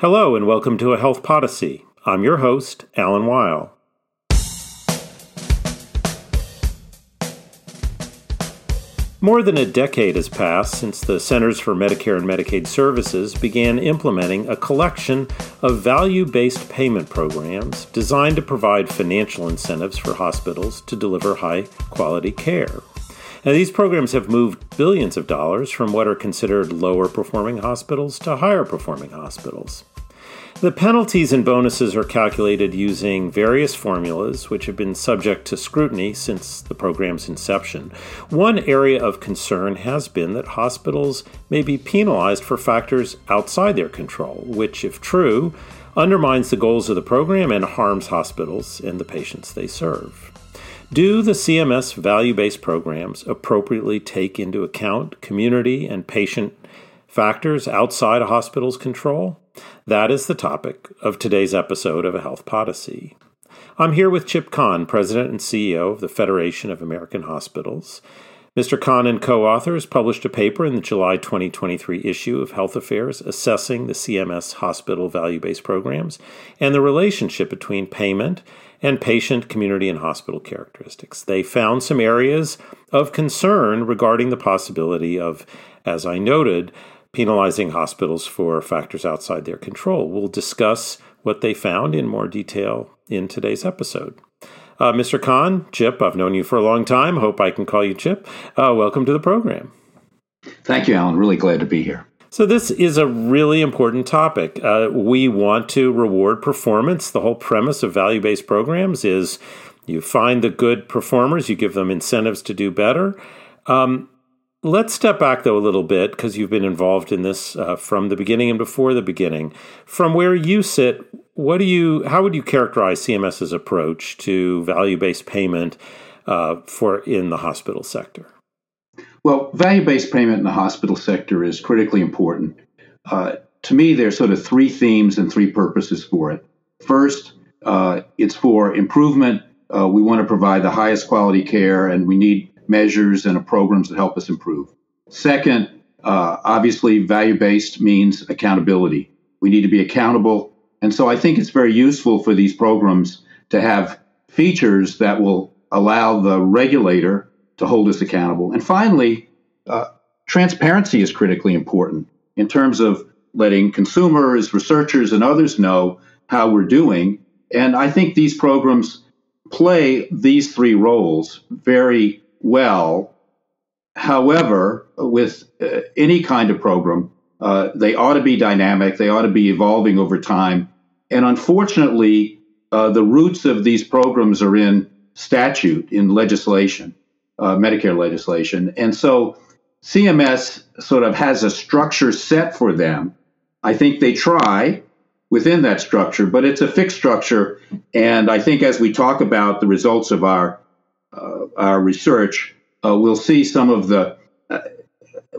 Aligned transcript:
Hello, 0.00 0.36
and 0.36 0.46
welcome 0.46 0.76
to 0.76 0.92
A 0.92 0.98
Health 0.98 1.22
Podyssey. 1.22 1.86
I'm 2.04 2.22
your 2.22 2.36
host, 2.36 2.84
Alan 2.98 3.24
Weil. 3.24 3.72
More 9.22 9.42
than 9.42 9.56
a 9.56 9.64
decade 9.64 10.16
has 10.16 10.28
passed 10.28 10.74
since 10.74 11.00
the 11.00 11.18
Centers 11.18 11.58
for 11.58 11.74
Medicare 11.74 12.18
and 12.18 12.26
Medicaid 12.26 12.66
Services 12.66 13.34
began 13.34 13.78
implementing 13.78 14.46
a 14.50 14.56
collection 14.56 15.28
of 15.62 15.80
value 15.80 16.26
based 16.26 16.68
payment 16.68 17.08
programs 17.08 17.86
designed 17.86 18.36
to 18.36 18.42
provide 18.42 18.90
financial 18.90 19.48
incentives 19.48 19.96
for 19.96 20.12
hospitals 20.12 20.82
to 20.82 20.94
deliver 20.94 21.36
high 21.36 21.62
quality 21.88 22.32
care. 22.32 22.82
Now, 23.46 23.52
these 23.52 23.70
programs 23.70 24.10
have 24.10 24.28
moved 24.28 24.76
billions 24.76 25.16
of 25.16 25.28
dollars 25.28 25.70
from 25.70 25.92
what 25.92 26.08
are 26.08 26.16
considered 26.16 26.72
lower 26.72 27.06
performing 27.06 27.58
hospitals 27.58 28.18
to 28.20 28.34
higher 28.34 28.64
performing 28.64 29.10
hospitals. 29.10 29.84
The 30.60 30.72
penalties 30.72 31.32
and 31.32 31.44
bonuses 31.44 31.94
are 31.94 32.02
calculated 32.02 32.74
using 32.74 33.30
various 33.30 33.72
formulas 33.72 34.50
which 34.50 34.66
have 34.66 34.74
been 34.74 34.96
subject 34.96 35.46
to 35.46 35.56
scrutiny 35.56 36.12
since 36.12 36.60
the 36.60 36.74
program's 36.74 37.28
inception. 37.28 37.92
One 38.30 38.58
area 38.58 39.00
of 39.00 39.20
concern 39.20 39.76
has 39.76 40.08
been 40.08 40.32
that 40.32 40.48
hospitals 40.48 41.22
may 41.48 41.62
be 41.62 41.78
penalized 41.78 42.42
for 42.42 42.56
factors 42.56 43.16
outside 43.28 43.76
their 43.76 43.88
control, 43.88 44.42
which, 44.44 44.84
if 44.84 45.00
true, 45.00 45.54
undermines 45.96 46.50
the 46.50 46.56
goals 46.56 46.88
of 46.88 46.96
the 46.96 47.02
program 47.02 47.52
and 47.52 47.64
harms 47.64 48.08
hospitals 48.08 48.80
and 48.80 48.98
the 48.98 49.04
patients 49.04 49.52
they 49.52 49.68
serve. 49.68 50.32
Do 50.92 51.20
the 51.20 51.32
CMS 51.32 51.94
value 51.94 52.32
based 52.32 52.62
programs 52.62 53.26
appropriately 53.26 53.98
take 53.98 54.38
into 54.38 54.62
account 54.62 55.20
community 55.20 55.84
and 55.84 56.06
patient 56.06 56.54
factors 57.08 57.66
outside 57.66 58.22
a 58.22 58.26
hospital's 58.26 58.76
control? 58.76 59.40
That 59.84 60.12
is 60.12 60.26
the 60.26 60.34
topic 60.36 60.88
of 61.02 61.18
today's 61.18 61.52
episode 61.52 62.04
of 62.04 62.14
A 62.14 62.20
Health 62.20 62.44
Podyssey. 62.44 63.16
I'm 63.78 63.94
here 63.94 64.08
with 64.08 64.28
Chip 64.28 64.52
Kahn, 64.52 64.86
President 64.86 65.28
and 65.28 65.40
CEO 65.40 65.90
of 65.90 66.00
the 66.00 66.08
Federation 66.08 66.70
of 66.70 66.80
American 66.80 67.22
Hospitals. 67.22 68.00
Mr. 68.56 68.80
Kahn 68.80 69.08
and 69.08 69.20
co 69.20 69.44
authors 69.44 69.86
published 69.86 70.24
a 70.24 70.30
paper 70.30 70.64
in 70.64 70.76
the 70.76 70.80
July 70.80 71.16
2023 71.16 72.02
issue 72.04 72.40
of 72.40 72.52
Health 72.52 72.76
Affairs 72.76 73.20
assessing 73.20 73.86
the 73.86 73.92
CMS 73.92 74.54
hospital 74.54 75.08
value 75.08 75.40
based 75.40 75.64
programs 75.64 76.20
and 76.60 76.72
the 76.72 76.80
relationship 76.80 77.50
between 77.50 77.86
payment 77.86 78.42
and 78.82 79.00
patient, 79.00 79.48
community, 79.48 79.88
and 79.88 79.98
hospital 79.98 80.40
characteristics. 80.40 81.22
They 81.22 81.42
found 81.42 81.82
some 81.82 82.00
areas 82.00 82.58
of 82.92 83.12
concern 83.12 83.86
regarding 83.86 84.30
the 84.30 84.36
possibility 84.36 85.18
of, 85.18 85.46
as 85.84 86.06
I 86.06 86.18
noted, 86.18 86.72
penalizing 87.12 87.70
hospitals 87.70 88.26
for 88.26 88.60
factors 88.60 89.04
outside 89.04 89.44
their 89.44 89.56
control. 89.56 90.08
We'll 90.08 90.28
discuss 90.28 90.98
what 91.22 91.40
they 91.40 91.54
found 91.54 91.94
in 91.94 92.06
more 92.06 92.28
detail 92.28 92.90
in 93.08 93.28
today's 93.28 93.64
episode. 93.64 94.20
Uh, 94.78 94.92
Mr. 94.92 95.20
Kahn, 95.20 95.66
Chip, 95.72 96.02
I've 96.02 96.16
known 96.16 96.34
you 96.34 96.44
for 96.44 96.56
a 96.56 96.62
long 96.62 96.84
time. 96.84 97.16
Hope 97.16 97.40
I 97.40 97.50
can 97.50 97.64
call 97.64 97.84
you 97.84 97.94
Chip. 97.94 98.28
Uh, 98.56 98.74
welcome 98.74 99.06
to 99.06 99.12
the 99.12 99.20
program. 99.20 99.72
Thank 100.64 100.86
you, 100.86 100.94
Alan. 100.94 101.16
Really 101.16 101.36
glad 101.36 101.60
to 101.60 101.66
be 101.66 101.82
here. 101.82 102.06
So, 102.36 102.44
this 102.44 102.70
is 102.70 102.98
a 102.98 103.06
really 103.06 103.62
important 103.62 104.06
topic. 104.06 104.62
Uh, 104.62 104.90
we 104.92 105.26
want 105.26 105.70
to 105.70 105.90
reward 105.90 106.42
performance. 106.42 107.10
The 107.10 107.22
whole 107.22 107.34
premise 107.34 107.82
of 107.82 107.94
value 107.94 108.20
based 108.20 108.46
programs 108.46 109.06
is 109.06 109.38
you 109.86 110.02
find 110.02 110.44
the 110.44 110.50
good 110.50 110.86
performers, 110.86 111.48
you 111.48 111.56
give 111.56 111.72
them 111.72 111.90
incentives 111.90 112.42
to 112.42 112.52
do 112.52 112.70
better. 112.70 113.18
Um, 113.64 114.10
let's 114.62 114.92
step 114.92 115.18
back, 115.18 115.44
though, 115.44 115.56
a 115.56 115.64
little 115.64 115.82
bit 115.82 116.10
because 116.10 116.36
you've 116.36 116.50
been 116.50 116.62
involved 116.62 117.10
in 117.10 117.22
this 117.22 117.56
uh, 117.56 117.74
from 117.74 118.10
the 118.10 118.16
beginning 118.16 118.50
and 118.50 118.58
before 118.58 118.92
the 118.92 119.00
beginning. 119.00 119.54
From 119.86 120.12
where 120.12 120.34
you 120.34 120.62
sit, 120.62 121.00
what 121.32 121.56
do 121.56 121.64
you, 121.64 122.04
how 122.06 122.22
would 122.22 122.34
you 122.34 122.42
characterize 122.42 123.00
CMS's 123.00 123.54
approach 123.54 124.18
to 124.18 124.62
value 124.64 124.98
based 124.98 125.24
payment 125.24 125.78
uh, 126.26 126.56
for 126.66 126.98
in 127.04 127.30
the 127.30 127.38
hospital 127.38 127.82
sector? 127.82 128.35
Well, 129.26 129.50
value 129.54 129.84
based 129.84 130.12
payment 130.12 130.38
in 130.38 130.44
the 130.44 130.52
hospital 130.52 130.94
sector 130.94 131.42
is 131.42 131.58
critically 131.58 132.00
important. 132.00 132.60
Uh, 133.04 133.32
to 133.62 133.74
me, 133.74 133.94
there's 133.94 134.16
sort 134.16 134.30
of 134.30 134.46
three 134.46 134.68
themes 134.68 135.18
and 135.18 135.32
three 135.32 135.50
purposes 135.50 136.04
for 136.04 136.30
it. 136.30 136.46
First, 136.86 137.32
uh, 137.64 138.02
it's 138.18 138.36
for 138.36 138.76
improvement. 138.76 139.42
Uh, 139.68 139.88
we 139.88 140.00
want 140.00 140.20
to 140.20 140.24
provide 140.24 140.62
the 140.62 140.70
highest 140.70 141.08
quality 141.08 141.42
care, 141.42 141.88
and 141.88 142.06
we 142.06 142.16
need 142.16 142.52
measures 142.68 143.26
and 143.26 143.44
programs 143.44 143.88
that 143.88 143.96
help 143.96 144.16
us 144.16 144.28
improve. 144.28 144.72
Second, 145.08 145.70
uh, 146.04 146.36
obviously, 146.44 147.00
value 147.00 147.36
based 147.36 147.80
means 147.80 148.30
accountability. 148.30 149.10
We 149.40 149.50
need 149.50 149.62
to 149.62 149.68
be 149.68 149.80
accountable. 149.80 150.52
And 150.82 150.94
so 150.94 151.08
I 151.08 151.16
think 151.16 151.38
it's 151.38 151.50
very 151.50 151.72
useful 151.72 152.22
for 152.22 152.32
these 152.32 152.54
programs 152.54 153.22
to 153.48 153.60
have 153.60 153.98
features 154.28 154.98
that 154.98 155.20
will 155.20 155.52
allow 155.72 156.20
the 156.20 156.40
regulator 156.40 157.28
to 157.58 157.66
hold 157.66 157.88
us 157.88 158.00
accountable. 158.00 158.52
And 158.52 158.64
finally, 158.64 159.28
uh, 159.66 159.86
transparency 160.26 161.00
is 161.00 161.12
critically 161.12 161.54
important 161.54 162.08
in 162.36 162.48
terms 162.48 162.80
of 162.80 163.08
letting 163.34 163.72
consumers, 163.72 164.52
researchers, 164.52 165.12
and 165.12 165.22
others 165.22 165.58
know 165.58 166.00
how 166.26 166.50
we're 166.50 166.64
doing. 166.64 167.24
And 167.52 167.76
I 167.76 167.90
think 167.90 168.14
these 168.14 168.36
programs 168.36 169.02
play 169.50 170.08
these 170.10 170.54
three 170.54 170.74
roles 170.74 171.40
very 171.50 172.22
well. 172.40 173.14
However, 173.94 174.86
with 174.96 175.44
uh, 175.60 175.82
any 175.96 176.22
kind 176.22 176.50
of 176.50 176.60
program, 176.60 177.12
uh, 177.40 177.68
they 177.74 177.94
ought 177.94 178.14
to 178.14 178.22
be 178.22 178.36
dynamic, 178.36 178.96
they 178.96 179.08
ought 179.08 179.22
to 179.22 179.28
be 179.28 179.50
evolving 179.50 179.98
over 179.98 180.20
time. 180.20 180.68
And 181.10 181.24
unfortunately, 181.24 182.40
uh, 182.72 182.90
the 182.90 183.02
roots 183.02 183.44
of 183.44 183.62
these 183.62 183.84
programs 183.84 184.42
are 184.42 184.56
in 184.56 184.90
statute, 185.14 185.92
in 185.92 186.08
legislation 186.08 186.94
uh, 187.38 187.56
Medicare 187.56 187.96
legislation. 187.96 188.74
And 188.76 188.94
so 188.94 189.38
CMS 189.82 190.62
sort 190.82 191.02
of 191.02 191.14
has 191.14 191.42
a 191.42 191.50
structure 191.50 192.12
set 192.12 192.56
for 192.56 192.72
them. 192.72 193.14
I 193.62 193.74
think 193.74 194.00
they 194.00 194.14
try 194.14 194.82
within 195.30 195.62
that 195.62 195.80
structure, 195.80 196.26
but 196.26 196.44
it's 196.44 196.60
a 196.60 196.68
fixed 196.68 196.96
structure. 196.96 197.60
And 197.94 198.30
I 198.30 198.38
think 198.38 198.62
as 198.62 198.80
we 198.80 198.92
talk 198.92 199.20
about 199.20 199.60
the 199.60 199.66
results 199.66 200.10
of 200.10 200.24
our 200.24 200.60
uh, 201.12 201.46
our 201.56 201.80
research, 201.80 202.54
uh, 202.84 202.96
we'll 202.96 203.16
see 203.16 203.44
some 203.44 203.70
of 203.70 203.88
the 203.88 204.18
uh, 204.50 204.60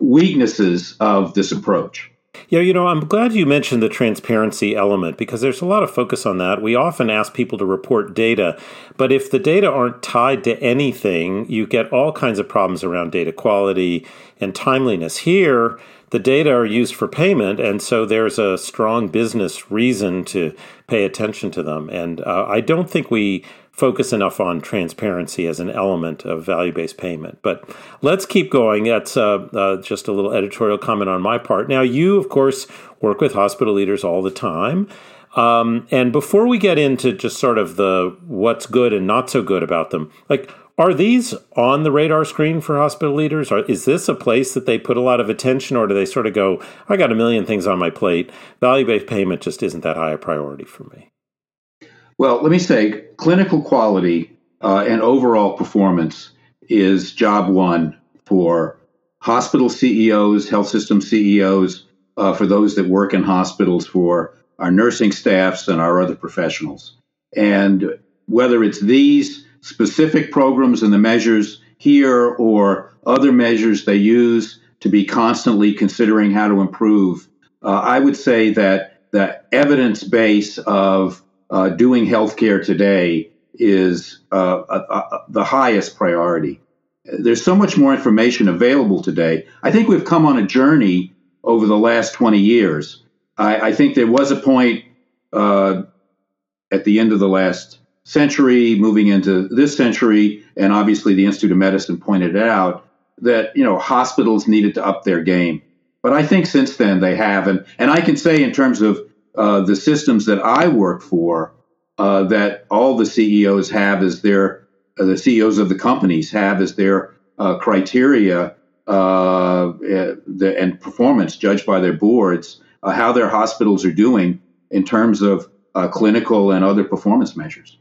weaknesses 0.01 0.95
of 0.99 1.33
this 1.33 1.51
approach. 1.51 2.11
Yeah, 2.49 2.59
you 2.59 2.73
know, 2.73 2.87
I'm 2.87 3.07
glad 3.07 3.33
you 3.33 3.45
mentioned 3.45 3.83
the 3.83 3.89
transparency 3.89 4.75
element 4.75 5.17
because 5.17 5.41
there's 5.41 5.61
a 5.61 5.65
lot 5.65 5.83
of 5.83 5.91
focus 5.91 6.25
on 6.25 6.37
that. 6.37 6.61
We 6.61 6.75
often 6.75 7.09
ask 7.09 7.33
people 7.33 7.57
to 7.57 7.65
report 7.65 8.13
data, 8.13 8.59
but 8.95 9.11
if 9.11 9.29
the 9.29 9.39
data 9.39 9.69
aren't 9.69 10.01
tied 10.01 10.43
to 10.45 10.57
anything, 10.61 11.49
you 11.49 11.67
get 11.67 11.91
all 11.91 12.11
kinds 12.11 12.39
of 12.39 12.47
problems 12.47 12.83
around 12.83 13.11
data 13.11 13.31
quality 13.31 14.05
and 14.39 14.55
timeliness. 14.55 15.17
Here, 15.17 15.79
the 16.09 16.19
data 16.19 16.51
are 16.51 16.65
used 16.65 16.95
for 16.95 17.07
payment, 17.07 17.59
and 17.59 17.81
so 17.81 18.05
there's 18.05 18.39
a 18.39 18.57
strong 18.57 19.09
business 19.09 19.69
reason 19.69 20.23
to 20.25 20.55
pay 20.87 21.03
attention 21.03 21.51
to 21.51 21.63
them. 21.63 21.89
And 21.89 22.21
uh, 22.21 22.45
I 22.47 22.61
don't 22.61 22.89
think 22.89 23.11
we 23.11 23.43
focus 23.77 24.11
enough 24.11 24.39
on 24.39 24.59
transparency 24.59 25.45
as 25.45 25.59
an 25.59 25.69
element 25.69 26.25
of 26.25 26.43
value 26.43 26.73
based 26.73 26.97
payment. 26.97 27.37
But 27.43 27.69
let's 28.01 28.25
keep 28.25 28.51
going. 28.51 28.85
That's 28.85 29.15
uh, 29.15 29.47
uh, 29.53 29.81
just 29.81 30.07
a 30.07 30.11
little 30.11 30.33
editorial 30.33 30.79
comment 30.79 31.09
on 31.09 31.21
my 31.21 31.37
part. 31.37 31.69
Now, 31.69 31.81
you, 31.81 32.17
of 32.17 32.27
course, 32.27 32.65
work 33.01 33.21
with 33.21 33.33
hospital 33.33 33.75
leaders 33.75 34.03
all 34.03 34.23
the 34.23 34.31
time. 34.31 34.89
Um, 35.35 35.87
and 35.91 36.11
before 36.11 36.47
we 36.47 36.57
get 36.57 36.79
into 36.79 37.13
just 37.13 37.37
sort 37.37 37.59
of 37.59 37.75
the 37.75 38.17
what's 38.25 38.65
good 38.65 38.91
and 38.93 39.05
not 39.05 39.29
so 39.29 39.43
good 39.43 39.61
about 39.61 39.91
them, 39.91 40.11
like, 40.27 40.51
are 40.79 40.93
these 40.93 41.35
on 41.55 41.83
the 41.83 41.91
radar 41.91 42.25
screen 42.25 42.61
for 42.61 42.77
hospital 42.77 43.13
leaders? 43.13 43.51
Or 43.51 43.59
is 43.65 43.85
this 43.85 44.07
a 44.09 44.15
place 44.15 44.53
that 44.55 44.65
they 44.65 44.79
put 44.79 44.97
a 44.97 45.01
lot 45.01 45.19
of 45.19 45.29
attention, 45.29 45.77
or 45.77 45.85
do 45.85 45.93
they 45.93 46.05
sort 46.05 46.25
of 46.25 46.33
go, 46.33 46.63
I 46.89 46.97
got 46.97 47.11
a 47.11 47.15
million 47.15 47.45
things 47.45 47.67
on 47.67 47.77
my 47.77 47.91
plate? 47.91 48.31
Value 48.59 48.85
based 48.85 49.07
payment 49.07 49.41
just 49.41 49.61
isn't 49.61 49.81
that 49.81 49.97
high 49.97 50.11
a 50.11 50.17
priority 50.17 50.65
for 50.65 50.83
me? 50.85 51.11
Well, 52.17 52.41
let 52.41 52.51
me 52.51 52.59
say 52.59 53.03
clinical 53.17 53.61
quality 53.61 54.35
uh, 54.61 54.85
and 54.87 55.01
overall 55.01 55.53
performance 55.53 56.31
is 56.63 57.11
job 57.11 57.49
one 57.49 57.97
for 58.25 58.79
hospital 59.19 59.69
CEOs, 59.69 60.49
health 60.49 60.67
system 60.67 60.99
CEOs, 60.99 61.85
uh, 62.17 62.33
for 62.33 62.47
those 62.47 62.75
that 62.75 62.87
work 62.87 63.13
in 63.13 63.21
hospitals, 63.21 63.85
for 63.85 64.33
our 64.57 64.71
nursing 64.71 65.11
staffs 65.11 65.67
and 65.67 65.79
our 65.79 66.01
other 66.01 66.15
professionals. 66.15 66.97
And 67.35 67.99
whether 68.25 68.63
it's 68.63 68.81
these 68.81 69.45
specific 69.61 70.31
programs 70.31 70.81
and 70.81 70.91
the 70.91 70.97
measures 70.97 71.61
here 71.77 72.29
or 72.35 72.97
other 73.05 73.31
measures 73.31 73.85
they 73.85 73.95
use 73.95 74.59
to 74.79 74.89
be 74.89 75.05
constantly 75.05 75.73
considering 75.73 76.31
how 76.31 76.47
to 76.47 76.61
improve, 76.61 77.27
uh, 77.61 77.67
I 77.67 77.99
would 77.99 78.17
say 78.17 78.51
that 78.53 79.03
the 79.11 79.39
evidence 79.53 80.03
base 80.03 80.57
of 80.57 81.21
uh, 81.49 81.69
doing 81.69 82.05
healthcare 82.05 82.63
today 82.63 83.31
is 83.53 84.19
uh, 84.31 84.35
uh, 84.59 84.85
uh, 84.89 85.17
the 85.29 85.43
highest 85.43 85.97
priority. 85.97 86.61
There's 87.05 87.43
so 87.43 87.55
much 87.55 87.77
more 87.77 87.93
information 87.93 88.47
available 88.49 89.01
today. 89.01 89.47
I 89.63 89.71
think 89.71 89.87
we've 89.87 90.05
come 90.05 90.25
on 90.25 90.37
a 90.37 90.45
journey 90.45 91.13
over 91.43 91.65
the 91.65 91.77
last 91.77 92.13
20 92.13 92.39
years 92.39 93.03
I, 93.37 93.69
I 93.69 93.73
think 93.73 93.95
there 93.95 94.07
was 94.07 94.31
a 94.31 94.35
point 94.35 94.85
uh, 95.31 95.83
at 96.71 96.83
the 96.83 96.99
end 96.99 97.13
of 97.13 97.19
the 97.19 97.29
last 97.29 97.79
century, 98.03 98.75
moving 98.75 99.07
into 99.07 99.47
this 99.49 99.75
century, 99.75 100.43
and 100.55 100.73
obviously 100.73 101.13
the 101.13 101.25
Institute 101.25 101.51
of 101.51 101.57
Medicine 101.57 101.99
pointed 101.99 102.35
it 102.35 102.43
out 102.43 102.87
that 103.19 103.55
you 103.55 103.63
know 103.63 103.77
hospitals 103.77 104.47
needed 104.47 104.75
to 104.75 104.85
up 104.85 105.03
their 105.03 105.21
game. 105.21 105.61
But 106.01 106.13
I 106.13 106.25
think 106.25 106.45
since 106.45 106.77
then 106.77 106.99
they 106.99 107.15
have, 107.15 107.47
and 107.47 107.65
and 107.77 107.91
I 107.91 108.01
can 108.01 108.17
say 108.17 108.43
in 108.43 108.51
terms 108.51 108.81
of 108.81 108.99
uh, 109.37 109.61
the 109.61 109.75
systems 109.75 110.25
that 110.25 110.39
I 110.39 110.67
work 110.67 111.01
for, 111.03 111.53
uh, 111.99 112.23
that 112.23 112.65
all 112.71 112.97
the 112.97 113.05
CEOs 113.05 113.69
have 113.69 114.01
as 114.01 114.21
their 114.21 114.67
uh, 114.99 115.05
the 115.05 115.17
CEOs 115.17 115.59
of 115.59 115.69
the 115.69 115.75
companies 115.75 116.31
have 116.31 116.59
as 116.59 116.75
their 116.75 117.13
uh, 117.37 117.57
criteria 117.57 118.55
uh, 118.87 119.73
the, 119.77 120.55
and 120.57 120.79
performance 120.79 121.35
judged 121.35 121.65
by 121.65 121.79
their 121.79 121.93
boards 121.93 122.61
how 122.83 123.11
their 123.11 123.27
hospitals 123.27 123.83
are 123.83 123.91
doing 123.91 124.41
in 124.71 124.81
terms 124.81 125.21
of 125.21 125.51
clinical 125.91 126.51
and 126.51 126.63
other 126.63 126.85
performance 126.85 127.35
measures. 127.35 127.77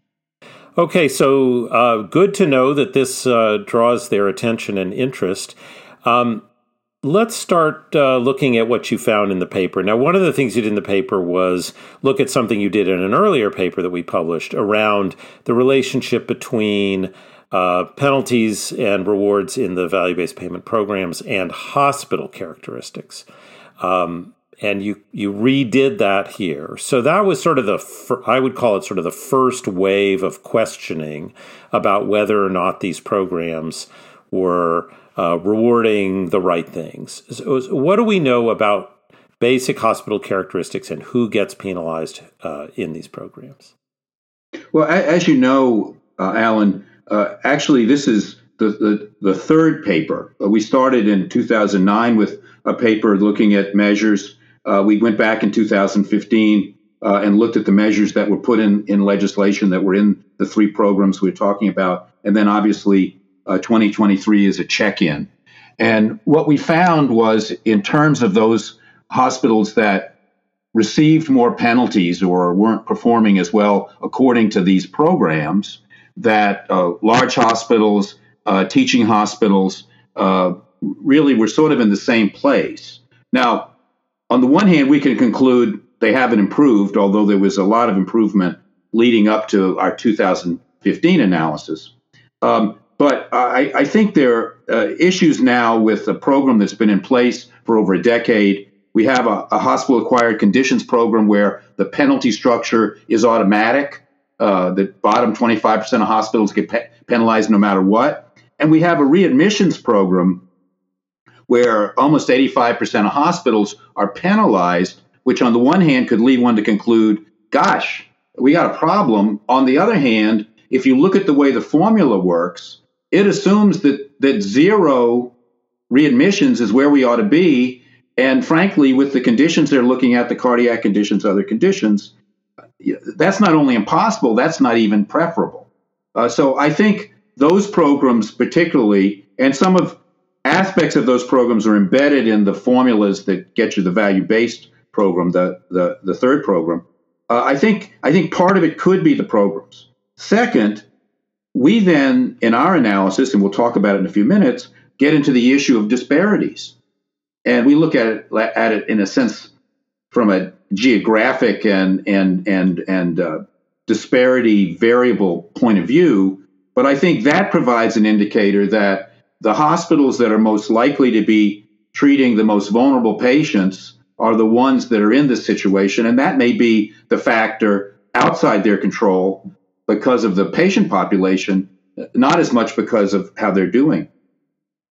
Okay, 0.76 1.06
so 1.06 2.08
good 2.10 2.34
to 2.34 2.44
know 2.44 2.74
that 2.74 2.92
this 2.92 3.22
draws 3.22 4.08
their 4.08 4.26
attention 4.26 4.76
and 4.76 4.92
interest. 4.92 5.54
Um, 6.04 6.42
let's 7.06 7.36
start 7.36 7.94
uh, 7.94 8.18
looking 8.18 8.56
at 8.56 8.68
what 8.68 8.90
you 8.90 8.98
found 8.98 9.30
in 9.30 9.38
the 9.38 9.46
paper. 9.46 9.82
Now, 9.82 9.96
one 9.96 10.16
of 10.16 10.22
the 10.22 10.32
things 10.32 10.56
you 10.56 10.62
did 10.62 10.68
in 10.68 10.74
the 10.74 10.82
paper 10.82 11.20
was 11.20 11.72
look 12.02 12.18
at 12.18 12.28
something 12.28 12.60
you 12.60 12.68
did 12.68 12.88
in 12.88 13.00
an 13.00 13.14
earlier 13.14 13.50
paper 13.50 13.80
that 13.80 13.90
we 13.90 14.02
published 14.02 14.54
around 14.54 15.14
the 15.44 15.54
relationship 15.54 16.26
between 16.26 17.14
uh, 17.52 17.84
penalties 17.96 18.72
and 18.72 19.06
rewards 19.06 19.56
in 19.56 19.76
the 19.76 19.88
value 19.88 20.16
based 20.16 20.36
payment 20.36 20.64
programs 20.64 21.20
and 21.22 21.52
hospital 21.52 22.26
characteristics. 22.26 23.24
Um, 23.80 24.34
and 24.60 24.82
you 24.82 25.02
you 25.12 25.32
redid 25.32 25.98
that 25.98 26.28
here. 26.28 26.76
So 26.78 27.02
that 27.02 27.26
was 27.26 27.42
sort 27.42 27.58
of 27.58 27.66
the 27.66 27.78
fir- 27.78 28.22
I 28.26 28.40
would 28.40 28.56
call 28.56 28.76
it 28.76 28.84
sort 28.84 28.98
of 28.98 29.04
the 29.04 29.10
first 29.10 29.68
wave 29.68 30.22
of 30.22 30.42
questioning 30.42 31.34
about 31.72 32.08
whether 32.08 32.44
or 32.44 32.48
not 32.48 32.80
these 32.80 32.98
programs 32.98 33.86
were 34.30 34.90
uh, 35.16 35.38
rewarding 35.38 36.30
the 36.30 36.40
right 36.40 36.68
things. 36.68 37.22
So, 37.30 37.60
what 37.74 37.96
do 37.96 38.04
we 38.04 38.18
know 38.18 38.50
about 38.50 38.92
basic 39.38 39.78
hospital 39.78 40.18
characteristics 40.18 40.90
and 40.90 41.02
who 41.02 41.28
gets 41.28 41.54
penalized 41.54 42.20
uh, 42.42 42.68
in 42.74 42.92
these 42.92 43.08
programs? 43.08 43.74
Well, 44.72 44.88
as 44.88 45.28
you 45.28 45.36
know, 45.36 45.96
uh, 46.18 46.32
Alan, 46.34 46.86
uh, 47.10 47.36
actually, 47.44 47.84
this 47.84 48.08
is 48.08 48.36
the, 48.58 48.68
the, 48.68 49.10
the 49.20 49.34
third 49.34 49.84
paper. 49.84 50.34
Uh, 50.40 50.48
we 50.48 50.60
started 50.60 51.08
in 51.08 51.28
2009 51.28 52.16
with 52.16 52.42
a 52.64 52.74
paper 52.74 53.16
looking 53.16 53.54
at 53.54 53.74
measures 53.74 54.36
uh, 54.66 54.82
we 54.84 54.98
went 54.98 55.16
back 55.16 55.42
in 55.42 55.52
2015 55.52 56.74
uh, 57.02 57.20
and 57.22 57.38
looked 57.38 57.56
at 57.56 57.64
the 57.64 57.72
measures 57.72 58.14
that 58.14 58.28
were 58.28 58.36
put 58.36 58.58
in, 58.58 58.84
in 58.88 59.00
legislation 59.00 59.70
that 59.70 59.84
were 59.84 59.94
in 59.94 60.24
the 60.38 60.46
three 60.46 60.66
programs 60.66 61.22
we 61.22 61.30
are 61.30 61.34
talking 61.34 61.68
about. 61.68 62.10
And 62.24 62.36
then 62.36 62.48
obviously, 62.48 63.15
uh, 63.46 63.58
2023 63.58 64.46
is 64.46 64.58
a 64.58 64.64
check 64.64 65.02
in. 65.02 65.28
And 65.78 66.20
what 66.24 66.48
we 66.48 66.56
found 66.56 67.10
was 67.10 67.50
in 67.64 67.82
terms 67.82 68.22
of 68.22 68.34
those 68.34 68.78
hospitals 69.10 69.74
that 69.74 70.18
received 70.74 71.30
more 71.30 71.54
penalties 71.54 72.22
or 72.22 72.54
weren't 72.54 72.86
performing 72.86 73.38
as 73.38 73.52
well 73.52 73.90
according 74.02 74.50
to 74.50 74.62
these 74.62 74.86
programs, 74.86 75.80
that 76.18 76.66
uh, 76.70 76.92
large 77.02 77.34
hospitals, 77.34 78.16
uh, 78.46 78.64
teaching 78.64 79.04
hospitals, 79.04 79.84
uh, 80.16 80.54
really 80.80 81.34
were 81.34 81.48
sort 81.48 81.72
of 81.72 81.80
in 81.80 81.90
the 81.90 81.96
same 81.96 82.30
place. 82.30 83.00
Now, 83.32 83.72
on 84.28 84.40
the 84.40 84.46
one 84.46 84.66
hand, 84.66 84.90
we 84.90 85.00
can 85.00 85.16
conclude 85.16 85.82
they 86.00 86.12
haven't 86.12 86.40
improved, 86.40 86.96
although 86.96 87.26
there 87.26 87.38
was 87.38 87.56
a 87.56 87.64
lot 87.64 87.88
of 87.88 87.96
improvement 87.96 88.58
leading 88.92 89.28
up 89.28 89.48
to 89.48 89.78
our 89.78 89.94
2015 89.94 91.20
analysis. 91.20 91.92
Um, 92.42 92.78
but 92.98 93.28
I, 93.32 93.72
I, 93.74 93.84
think 93.84 94.14
there 94.14 94.36
are 94.36 94.58
uh, 94.68 94.94
issues 94.98 95.40
now 95.40 95.78
with 95.78 96.08
a 96.08 96.14
program 96.14 96.58
that's 96.58 96.74
been 96.74 96.90
in 96.90 97.00
place 97.00 97.48
for 97.64 97.76
over 97.76 97.94
a 97.94 98.02
decade. 98.02 98.70
We 98.94 99.04
have 99.04 99.26
a, 99.26 99.46
a 99.50 99.58
hospital 99.58 100.04
acquired 100.04 100.38
conditions 100.38 100.82
program 100.82 101.26
where 101.26 101.62
the 101.76 101.84
penalty 101.84 102.32
structure 102.32 102.98
is 103.08 103.24
automatic. 103.24 104.02
Uh, 104.40 104.70
the 104.70 104.86
bottom 105.02 105.34
25% 105.34 106.00
of 106.00 106.08
hospitals 106.08 106.52
get 106.52 106.68
pe- 106.68 106.88
penalized 107.06 107.50
no 107.50 107.58
matter 107.58 107.82
what. 107.82 108.38
And 108.58 108.70
we 108.70 108.80
have 108.80 108.98
a 108.98 109.04
readmissions 109.04 109.82
program 109.82 110.48
where 111.46 111.98
almost 111.98 112.28
85% 112.28 113.06
of 113.06 113.12
hospitals 113.12 113.76
are 113.94 114.12
penalized, 114.12 115.00
which 115.22 115.42
on 115.42 115.52
the 115.52 115.58
one 115.58 115.80
hand 115.80 116.08
could 116.08 116.20
lead 116.20 116.40
one 116.40 116.56
to 116.56 116.62
conclude, 116.62 117.24
gosh, 117.50 118.06
we 118.38 118.52
got 118.52 118.74
a 118.74 118.78
problem. 118.78 119.40
On 119.48 119.64
the 119.64 119.78
other 119.78 119.94
hand, 119.94 120.46
if 120.70 120.86
you 120.86 120.98
look 120.98 121.16
at 121.16 121.26
the 121.26 121.34
way 121.34 121.52
the 121.52 121.60
formula 121.60 122.18
works, 122.18 122.80
it 123.10 123.26
assumes 123.26 123.80
that, 123.80 124.10
that 124.20 124.42
zero 124.42 125.34
readmissions 125.92 126.60
is 126.60 126.72
where 126.72 126.90
we 126.90 127.04
ought 127.04 127.16
to 127.16 127.22
be. 127.24 127.82
And 128.18 128.44
frankly, 128.44 128.92
with 128.92 129.12
the 129.12 129.20
conditions 129.20 129.70
they're 129.70 129.82
looking 129.82 130.14
at, 130.14 130.28
the 130.28 130.36
cardiac 130.36 130.82
conditions, 130.82 131.24
other 131.24 131.42
conditions, 131.42 132.14
that's 133.16 133.40
not 133.40 133.54
only 133.54 133.74
impossible, 133.74 134.34
that's 134.34 134.60
not 134.60 134.76
even 134.76 135.04
preferable. 135.04 135.66
Uh, 136.14 136.28
so 136.28 136.58
I 136.58 136.70
think 136.70 137.14
those 137.36 137.68
programs, 137.68 138.30
particularly, 138.30 139.26
and 139.38 139.54
some 139.54 139.76
of 139.76 139.98
aspects 140.44 140.96
of 140.96 141.06
those 141.06 141.24
programs 141.24 141.66
are 141.66 141.76
embedded 141.76 142.26
in 142.26 142.44
the 142.44 142.54
formulas 142.54 143.24
that 143.24 143.54
get 143.54 143.76
you 143.76 143.82
the 143.82 143.90
value 143.90 144.22
based 144.22 144.68
program, 144.92 145.30
the, 145.30 145.60
the, 145.70 145.98
the 146.02 146.14
third 146.14 146.42
program. 146.44 146.86
Uh, 147.28 147.42
I 147.44 147.56
think 147.56 147.94
I 148.02 148.12
think 148.12 148.32
part 148.32 148.56
of 148.56 148.64
it 148.64 148.78
could 148.78 149.02
be 149.02 149.14
the 149.14 149.24
programs. 149.24 149.88
Second, 150.16 150.84
we 151.56 151.80
then, 151.80 152.36
in 152.42 152.52
our 152.52 152.76
analysis, 152.76 153.32
and 153.32 153.42
we'll 153.42 153.50
talk 153.50 153.76
about 153.76 153.96
it 153.96 154.00
in 154.00 154.06
a 154.06 154.10
few 154.10 154.26
minutes, 154.26 154.68
get 154.98 155.14
into 155.14 155.32
the 155.32 155.54
issue 155.54 155.78
of 155.78 155.88
disparities, 155.88 156.74
and 157.46 157.64
we 157.64 157.74
look 157.74 157.94
at 157.94 158.06
it 158.06 158.28
at 158.34 158.72
it 158.72 158.90
in 158.90 159.00
a 159.00 159.06
sense 159.06 159.48
from 160.10 160.28
a 160.28 160.52
geographic 160.74 161.64
and 161.64 162.06
and 162.06 162.46
and 162.46 162.84
and 162.86 163.20
uh, 163.20 163.38
disparity 163.86 164.74
variable 164.76 165.44
point 165.54 165.78
of 165.78 165.86
view. 165.86 166.46
But 166.74 166.84
I 166.84 166.94
think 166.94 167.24
that 167.24 167.50
provides 167.50 167.96
an 167.96 168.04
indicator 168.04 168.66
that 168.66 169.14
the 169.40 169.54
hospitals 169.54 170.18
that 170.18 170.32
are 170.32 170.38
most 170.38 170.68
likely 170.68 171.12
to 171.12 171.24
be 171.24 171.66
treating 171.94 172.36
the 172.36 172.44
most 172.44 172.68
vulnerable 172.68 173.14
patients 173.14 173.94
are 174.18 174.36
the 174.36 174.44
ones 174.44 174.90
that 174.90 175.00
are 175.00 175.12
in 175.12 175.26
this 175.26 175.46
situation. 175.46 176.04
And 176.04 176.18
that 176.18 176.36
may 176.36 176.52
be 176.52 176.92
the 177.08 177.16
factor 177.16 177.98
outside 178.14 178.62
their 178.62 178.76
control 178.76 179.56
because 179.86 180.24
of 180.24 180.36
the 180.36 180.46
patient 180.46 180.90
population, 180.90 181.70
not 182.14 182.38
as 182.38 182.52
much 182.52 182.76
because 182.76 183.14
of 183.14 183.32
how 183.36 183.50
they're 183.50 183.70
doing. 183.70 184.08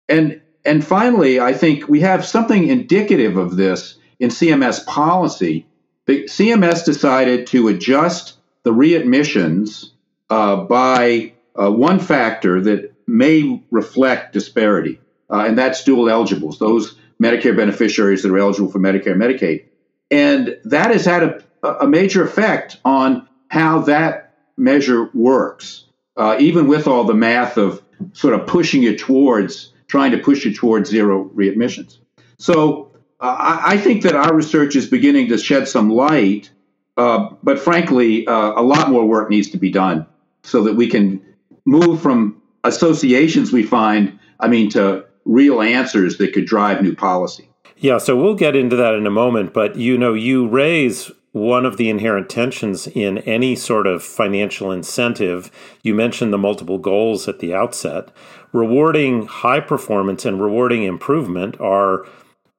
And 0.09 0.41
and 0.65 0.85
finally, 0.85 1.41
I 1.41 1.53
think 1.53 1.89
we 1.89 2.01
have 2.01 2.25
something 2.25 2.69
indicative 2.69 3.37
of 3.37 3.57
this 3.57 3.99
in 4.19 4.31
CMS 4.31 4.85
policy. 4.87 5.67
The 6.07 6.25
CMS 6.25 6.85
decided 6.85 7.47
to 7.49 7.69
adjust 7.69 8.39
the 8.63 8.73
readmissions 8.73 9.91
uh, 10.31 10.57
by 10.65 11.35
uh, 11.55 11.71
one 11.71 11.99
factor 11.99 12.63
that 12.63 12.95
may 13.07 13.63
reflect 13.71 14.33
disparity, 14.33 15.01
uh, 15.31 15.45
and 15.47 15.59
that's 15.59 15.85
dual 15.85 16.09
eligibles, 16.09 16.59
those 16.59 16.97
Medicare 17.23 17.57
beneficiaries 17.57 18.23
that 18.23 18.31
are 18.31 18.39
eligible 18.39 18.71
for 18.71 18.79
Medicare 18.79 19.13
and 19.13 19.21
Medicaid. 19.21 19.67
And 20.11 20.59
that 20.65 20.91
has 20.91 21.05
had 21.05 21.23
a, 21.23 21.69
a 21.81 21.87
major 21.87 22.25
effect 22.25 22.79
on 22.85 23.29
how 23.49 23.81
that 23.81 24.24
measure 24.57 25.11
works, 25.15 25.85
uh, 26.17 26.37
even 26.39 26.67
with 26.67 26.87
all 26.87 27.05
the 27.05 27.15
math 27.15 27.57
of 27.57 27.83
sort 28.13 28.35
of 28.35 28.47
pushing 28.47 28.83
it 28.85 28.99
towards, 28.99 29.73
trying 29.89 30.13
to 30.13 30.19
push 30.19 30.47
it 30.47 30.57
towards 30.57 30.91
zero 30.91 31.31
readmissions. 31.35 31.99
So 32.39 32.93
uh, 33.21 33.61
I, 33.65 33.79
think 33.79 34.03
that 34.03 34.15
our 34.15 34.35
research 34.35 34.77
is 34.77 34.87
beginning 34.87 35.29
to 35.29 35.39
shed 35.39 35.69
some 35.69 35.91
light, 35.91 36.51
uh, 36.97 37.31
but 37.43 37.59
frankly, 37.59 38.27
uh, 38.27 38.61
a 38.61 38.63
lot 38.63 38.91
more 38.91 39.07
work 39.07 39.31
needs 39.31 39.51
to 39.51 39.59
be 39.59 39.71
done 39.71 40.07
so 40.43 40.65
that 40.65 40.75
we 40.75 40.89
can 40.89 41.25
move 41.65 42.03
from 42.03 42.43
associations 42.65 43.53
we 43.53 43.63
find, 43.63 44.19
I 44.39 44.49
mean, 44.49 44.71
to 44.71 45.07
real 45.25 45.63
answers 45.63 46.19
that 46.19 46.33
could 46.33 46.47
drive 46.47 46.83
new 46.83 46.95
policy. 46.95 47.49
Yeah, 47.77 47.99
so 47.99 48.17
we'll 48.17 48.35
get 48.35 48.57
into 48.57 48.77
that 48.77 48.95
in 48.95 49.07
a 49.07 49.11
moment, 49.11 49.53
but 49.53 49.77
you 49.77 49.99
know, 49.99 50.15
you 50.15 50.49
raise 50.49 51.11
one 51.33 51.67
of 51.67 51.77
the 51.77 51.91
inherent 51.91 52.31
tensions 52.31 52.87
in 52.87 53.19
any 53.19 53.57
sort 53.57 53.89
of 53.89 54.05
financial 54.05 54.71
incentive. 54.71 55.51
You 55.83 55.93
mentioned 55.93 56.33
the 56.33 56.39
multiple 56.39 56.79
goals 56.79 57.27
at 57.27 57.41
the 57.41 57.53
outset. 57.53 58.11
Rewarding 58.53 59.27
high 59.27 59.59
performance 59.59 60.25
and 60.25 60.41
rewarding 60.41 60.85
improvement 60.85 61.61
are 61.61 62.07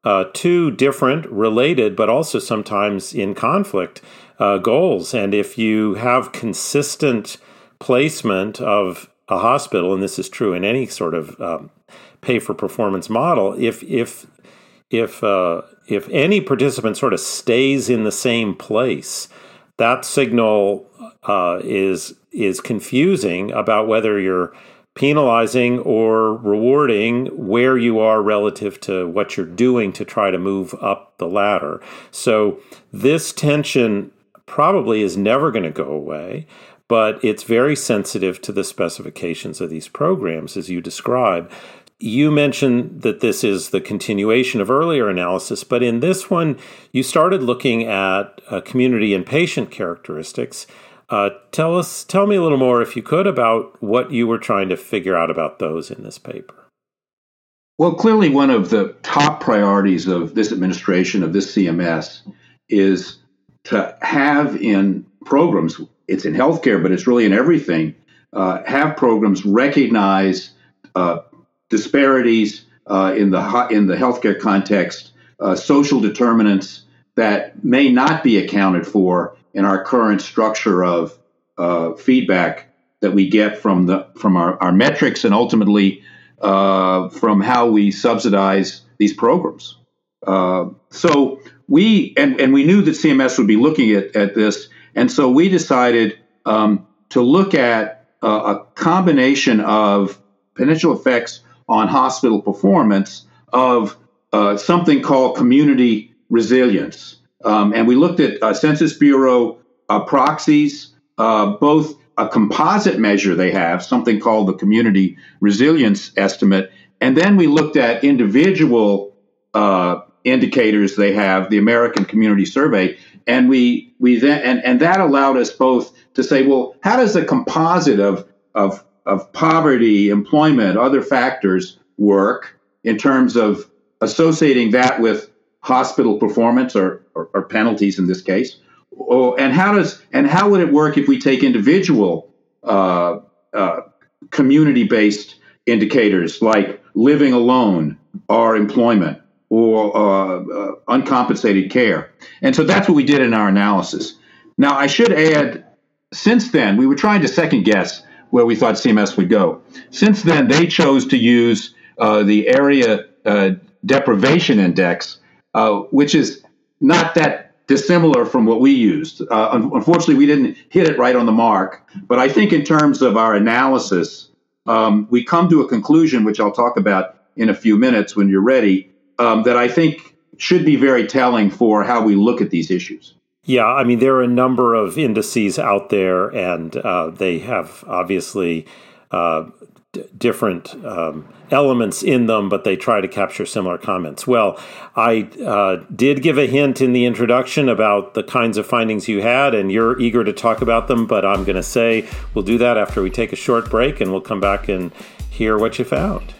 uh, 0.03 0.25
two 0.33 0.71
different, 0.71 1.25
related, 1.27 1.95
but 1.95 2.09
also 2.09 2.37
sometimes 2.37 3.13
in 3.13 3.33
conflict 3.33 4.01
uh, 4.39 4.57
goals. 4.57 5.13
And 5.13 5.33
if 5.33 5.57
you 5.57 5.95
have 5.95 6.33
consistent 6.33 7.37
placement 7.79 8.59
of 8.59 9.09
a 9.29 9.39
hospital, 9.39 9.93
and 9.93 10.03
this 10.03 10.19
is 10.19 10.27
true 10.27 10.53
in 10.53 10.65
any 10.65 10.85
sort 10.85 11.13
of 11.13 11.39
um, 11.39 11.71
pay 12.19 12.39
for 12.39 12.53
performance 12.53 13.09
model, 13.09 13.53
if 13.57 13.81
if 13.83 14.27
if 14.89 15.23
uh, 15.23 15.61
if 15.87 16.07
any 16.09 16.41
participant 16.41 16.97
sort 16.97 17.13
of 17.13 17.19
stays 17.19 17.89
in 17.89 18.03
the 18.03 18.11
same 18.11 18.55
place, 18.55 19.27
that 19.77 20.05
signal 20.05 20.89
uh, 21.23 21.59
is 21.63 22.15
is 22.31 22.61
confusing 22.61 23.51
about 23.51 23.87
whether 23.87 24.19
you're 24.19 24.53
penalizing 24.95 25.79
or 25.79 26.37
rewarding 26.37 27.25
where 27.25 27.77
you 27.77 27.99
are 27.99 28.21
relative 28.21 28.79
to 28.79 29.07
what 29.07 29.35
you're 29.35 29.45
doing 29.45 29.91
to 29.91 30.05
try 30.05 30.31
to 30.31 30.37
move 30.37 30.73
up 30.75 31.17
the 31.17 31.27
ladder. 31.27 31.81
So 32.11 32.59
this 32.93 33.33
tension 33.33 34.11
probably 34.45 35.01
is 35.01 35.17
never 35.17 35.51
going 35.51 35.65
to 35.65 35.71
go 35.71 35.91
away, 35.91 36.47
but 36.87 37.21
it's 37.23 37.43
very 37.43 37.75
sensitive 37.75 38.41
to 38.43 38.53
the 38.53 38.63
specifications 38.63 39.59
of 39.59 39.69
these 39.69 39.89
programs 39.89 40.55
as 40.55 40.69
you 40.69 40.79
describe. 40.79 41.51
You 42.05 42.29
mentioned 42.29 43.01
that 43.01 43.21
this 43.21 43.43
is 43.43 43.71
the 43.71 43.81
continuation 43.81 44.61
of 44.61 44.69
earlier 44.69 45.09
analysis, 45.09 45.63
but 45.63 45.81
in 45.81 46.01
this 46.01 46.29
one, 46.29 46.59
you 46.91 47.01
started 47.01 47.41
looking 47.41 47.83
at 47.85 48.41
uh, 48.47 48.61
community 48.61 49.15
and 49.15 49.25
patient 49.25 49.71
characteristics. 49.71 50.67
Uh, 51.09 51.31
tell 51.51 51.75
us, 51.75 52.03
tell 52.03 52.27
me 52.27 52.35
a 52.35 52.43
little 52.43 52.59
more, 52.59 52.83
if 52.83 52.95
you 52.95 53.01
could, 53.01 53.25
about 53.25 53.81
what 53.81 54.11
you 54.11 54.27
were 54.27 54.37
trying 54.37 54.69
to 54.69 54.77
figure 54.77 55.15
out 55.15 55.31
about 55.31 55.57
those 55.57 55.89
in 55.89 56.03
this 56.03 56.19
paper. 56.19 56.67
Well, 57.79 57.95
clearly, 57.95 58.29
one 58.29 58.51
of 58.51 58.69
the 58.69 58.95
top 59.01 59.41
priorities 59.41 60.05
of 60.05 60.35
this 60.35 60.51
administration, 60.51 61.23
of 61.23 61.33
this 61.33 61.55
CMS, 61.55 62.21
is 62.69 63.17
to 63.63 63.97
have 64.03 64.55
in 64.57 65.07
programs, 65.25 65.81
it's 66.07 66.25
in 66.25 66.35
healthcare, 66.35 66.83
but 66.83 66.91
it's 66.91 67.07
really 67.07 67.25
in 67.25 67.33
everything, 67.33 67.95
uh, 68.31 68.61
have 68.67 68.95
programs 68.95 69.43
recognize 69.43 70.51
uh, 70.93 71.21
disparities 71.69 72.65
uh, 72.87 73.13
in 73.17 73.31
the 73.31 73.67
in 73.71 73.87
the 73.87 73.95
healthcare 73.95 74.39
context, 74.39 75.11
uh, 75.39 75.55
social 75.55 75.99
determinants 75.99 76.83
that 77.15 77.63
may 77.63 77.91
not 77.91 78.23
be 78.23 78.37
accounted 78.37 78.85
for 78.85 79.37
in 79.53 79.65
our 79.65 79.83
current 79.83 80.21
structure 80.21 80.83
of 80.83 81.17
uh, 81.57 81.93
feedback 81.93 82.67
that 82.99 83.11
we 83.11 83.29
get 83.29 83.57
from 83.57 83.85
the 83.85 84.07
from 84.17 84.35
our, 84.35 84.61
our 84.61 84.71
metrics 84.71 85.23
and 85.23 85.33
ultimately 85.33 86.03
from 86.39 87.41
how 87.41 87.67
we 87.67 87.91
subsidize 87.91 88.81
these 88.97 89.13
programs. 89.13 89.77
So 90.91 91.41
we 91.67 92.13
and, 92.17 92.39
and 92.39 92.53
we 92.53 92.63
knew 92.63 92.81
that 92.83 92.91
CMS 92.91 93.37
would 93.37 93.47
be 93.47 93.55
looking 93.55 93.91
at, 93.91 94.15
at 94.15 94.35
this, 94.35 94.67
and 94.93 95.11
so 95.11 95.29
we 95.29 95.49
decided 95.49 96.19
um, 96.45 96.87
to 97.09 97.21
look 97.21 97.53
at 97.53 98.05
uh, 98.21 98.57
a 98.57 98.65
combination 98.75 99.59
of 99.59 100.19
potential 100.53 100.93
effects 100.93 101.41
on 101.67 101.87
hospital 101.87 102.41
performance 102.41 103.25
of 103.51 103.97
uh, 104.33 104.57
something 104.57 105.01
called 105.01 105.37
community 105.37 106.13
resilience. 106.29 107.17
Um, 107.43 107.73
and 107.73 107.87
we 107.87 107.95
looked 107.95 108.19
at 108.19 108.41
uh, 108.41 108.53
Census 108.53 108.93
Bureau 108.93 109.59
uh, 109.89 110.03
proxies, 110.03 110.93
uh, 111.17 111.47
both 111.57 111.95
a 112.17 112.27
composite 112.27 112.99
measure 112.99 113.35
they 113.35 113.51
have, 113.51 113.83
something 113.83 114.19
called 114.19 114.47
the 114.47 114.53
Community 114.53 115.17
Resilience 115.41 116.11
Estimate, 116.17 116.71
and 117.01 117.15
then 117.15 117.35
we 117.35 117.47
looked 117.47 117.75
at 117.75 118.03
individual 118.03 119.15
uh, 119.53 120.01
indicators 120.23 120.95
they 120.95 121.13
have, 121.13 121.49
the 121.49 121.57
American 121.57 122.05
Community 122.05 122.45
Survey, 122.45 122.97
and 123.27 123.49
we 123.49 123.93
we 123.99 124.17
then 124.17 124.41
and, 124.41 124.63
and 124.63 124.79
that 124.79 124.99
allowed 124.99 125.37
us 125.37 125.51
both 125.51 125.93
to 126.13 126.23
say, 126.23 126.45
well, 126.45 126.75
how 126.81 126.97
does 126.97 127.13
the 127.13 127.25
composite 127.25 127.99
of 127.99 128.27
of 128.53 128.83
of 129.05 129.31
poverty, 129.33 130.09
employment, 130.09 130.77
other 130.77 131.01
factors 131.01 131.79
work 131.97 132.57
in 132.83 132.97
terms 132.97 133.35
of 133.35 133.69
associating 134.01 134.71
that 134.71 134.99
with 134.99 135.29
hospital 135.59 136.17
performance 136.17 136.75
or, 136.75 137.03
or, 137.15 137.29
or 137.33 137.43
penalties 137.43 137.97
in 137.99 138.07
this 138.07 138.21
case? 138.21 138.57
Oh, 138.97 139.35
and 139.35 139.51
how 139.53 139.73
does 139.73 140.01
and 140.13 140.27
how 140.27 140.49
would 140.49 140.61
it 140.61 140.71
work 140.71 140.97
if 140.97 141.07
we 141.07 141.19
take 141.19 141.43
individual 141.43 142.33
uh, 142.63 143.19
uh, 143.53 143.81
community-based 144.31 145.35
indicators 145.65 146.41
like 146.41 146.81
living 146.93 147.33
alone 147.33 147.97
or 148.29 148.55
employment 148.55 149.21
or 149.49 149.95
uh, 149.95 150.39
uh, 150.39 150.71
uncompensated 150.87 151.71
care? 151.71 152.13
And 152.41 152.55
so 152.55 152.63
that's 152.63 152.87
what 152.87 152.95
we 152.95 153.03
did 153.03 153.21
in 153.21 153.33
our 153.33 153.49
analysis. 153.49 154.13
Now, 154.57 154.77
I 154.77 154.87
should 154.87 155.11
add, 155.11 155.65
since 156.13 156.51
then, 156.51 156.77
we 156.77 156.87
were 156.87 156.95
trying 156.95 157.21
to 157.21 157.27
second 157.27 157.63
guess 157.63 158.01
where 158.29 158.45
we 158.45 158.55
thought 158.55 158.75
CMS 158.75 159.17
would 159.17 159.29
go. 159.29 159.61
Since 159.91 160.23
then, 160.23 160.47
they 160.47 160.67
chose 160.67 161.07
to 161.07 161.17
use 161.17 161.73
uh, 161.97 162.23
the 162.23 162.47
area 162.47 163.05
uh, 163.25 163.51
deprivation 163.85 164.59
index, 164.59 165.19
uh, 165.53 165.79
which 165.91 166.15
is 166.15 166.43
not 166.81 167.15
that 167.15 167.45
dissimilar 167.67 168.25
from 168.25 168.45
what 168.45 168.61
we 168.61 168.71
used. 168.71 169.21
Uh, 169.21 169.49
unfortunately, 169.73 170.15
we 170.15 170.25
didn't 170.25 170.57
hit 170.69 170.87
it 170.87 170.97
right 170.99 171.15
on 171.15 171.25
the 171.25 171.31
mark, 171.31 171.83
but 172.07 172.19
I 172.19 172.29
think 172.29 172.53
in 172.53 172.63
terms 172.63 173.01
of 173.01 173.17
our 173.17 173.35
analysis, 173.35 174.29
um, 174.67 175.07
we 175.09 175.23
come 175.23 175.49
to 175.49 175.61
a 175.61 175.67
conclusion, 175.67 176.23
which 176.23 176.39
I'll 176.39 176.51
talk 176.51 176.77
about 176.77 177.17
in 177.35 177.49
a 177.49 177.55
few 177.55 177.77
minutes 177.77 178.15
when 178.15 178.29
you're 178.29 178.41
ready, 178.41 178.91
um, 179.19 179.43
that 179.43 179.57
I 179.57 179.67
think 179.67 180.15
should 180.37 180.65
be 180.65 180.75
very 180.75 181.07
telling 181.07 181.49
for 181.49 181.83
how 181.83 182.03
we 182.03 182.15
look 182.15 182.41
at 182.41 182.49
these 182.49 182.69
issues. 182.69 183.13
Yeah, 183.45 183.67
I 183.67 183.83
mean, 183.83 183.99
there 183.99 184.15
are 184.15 184.23
a 184.23 184.27
number 184.27 184.73
of 184.73 184.97
indices 184.97 185.59
out 185.59 185.89
there, 185.89 186.29
and 186.29 186.75
uh, 186.77 187.11
they 187.11 187.37
have 187.39 187.83
obviously 187.87 188.65
uh, 189.11 189.45
d- 189.91 190.03
different 190.17 190.73
um, 190.83 191.29
elements 191.51 192.01
in 192.01 192.25
them, 192.25 192.49
but 192.49 192.63
they 192.63 192.75
try 192.75 193.01
to 193.01 193.07
capture 193.07 193.45
similar 193.45 193.77
comments. 193.77 194.25
Well, 194.25 194.59
I 194.95 195.29
uh, 195.45 195.85
did 195.95 196.23
give 196.23 196.39
a 196.39 196.47
hint 196.47 196.81
in 196.81 196.93
the 196.93 197.05
introduction 197.05 197.69
about 197.69 198.15
the 198.15 198.23
kinds 198.23 198.57
of 198.57 198.65
findings 198.65 199.07
you 199.07 199.21
had, 199.21 199.53
and 199.53 199.71
you're 199.71 199.99
eager 199.99 200.23
to 200.23 200.33
talk 200.33 200.63
about 200.63 200.87
them, 200.87 201.05
but 201.05 201.23
I'm 201.23 201.43
going 201.43 201.55
to 201.55 201.63
say 201.63 202.09
we'll 202.33 202.45
do 202.45 202.57
that 202.57 202.77
after 202.77 203.03
we 203.03 203.11
take 203.11 203.31
a 203.31 203.35
short 203.37 203.69
break, 203.69 204.01
and 204.01 204.11
we'll 204.11 204.21
come 204.21 204.41
back 204.41 204.67
and 204.67 204.91
hear 205.29 205.55
what 205.55 205.77
you 205.77 205.85
found. 205.85 206.33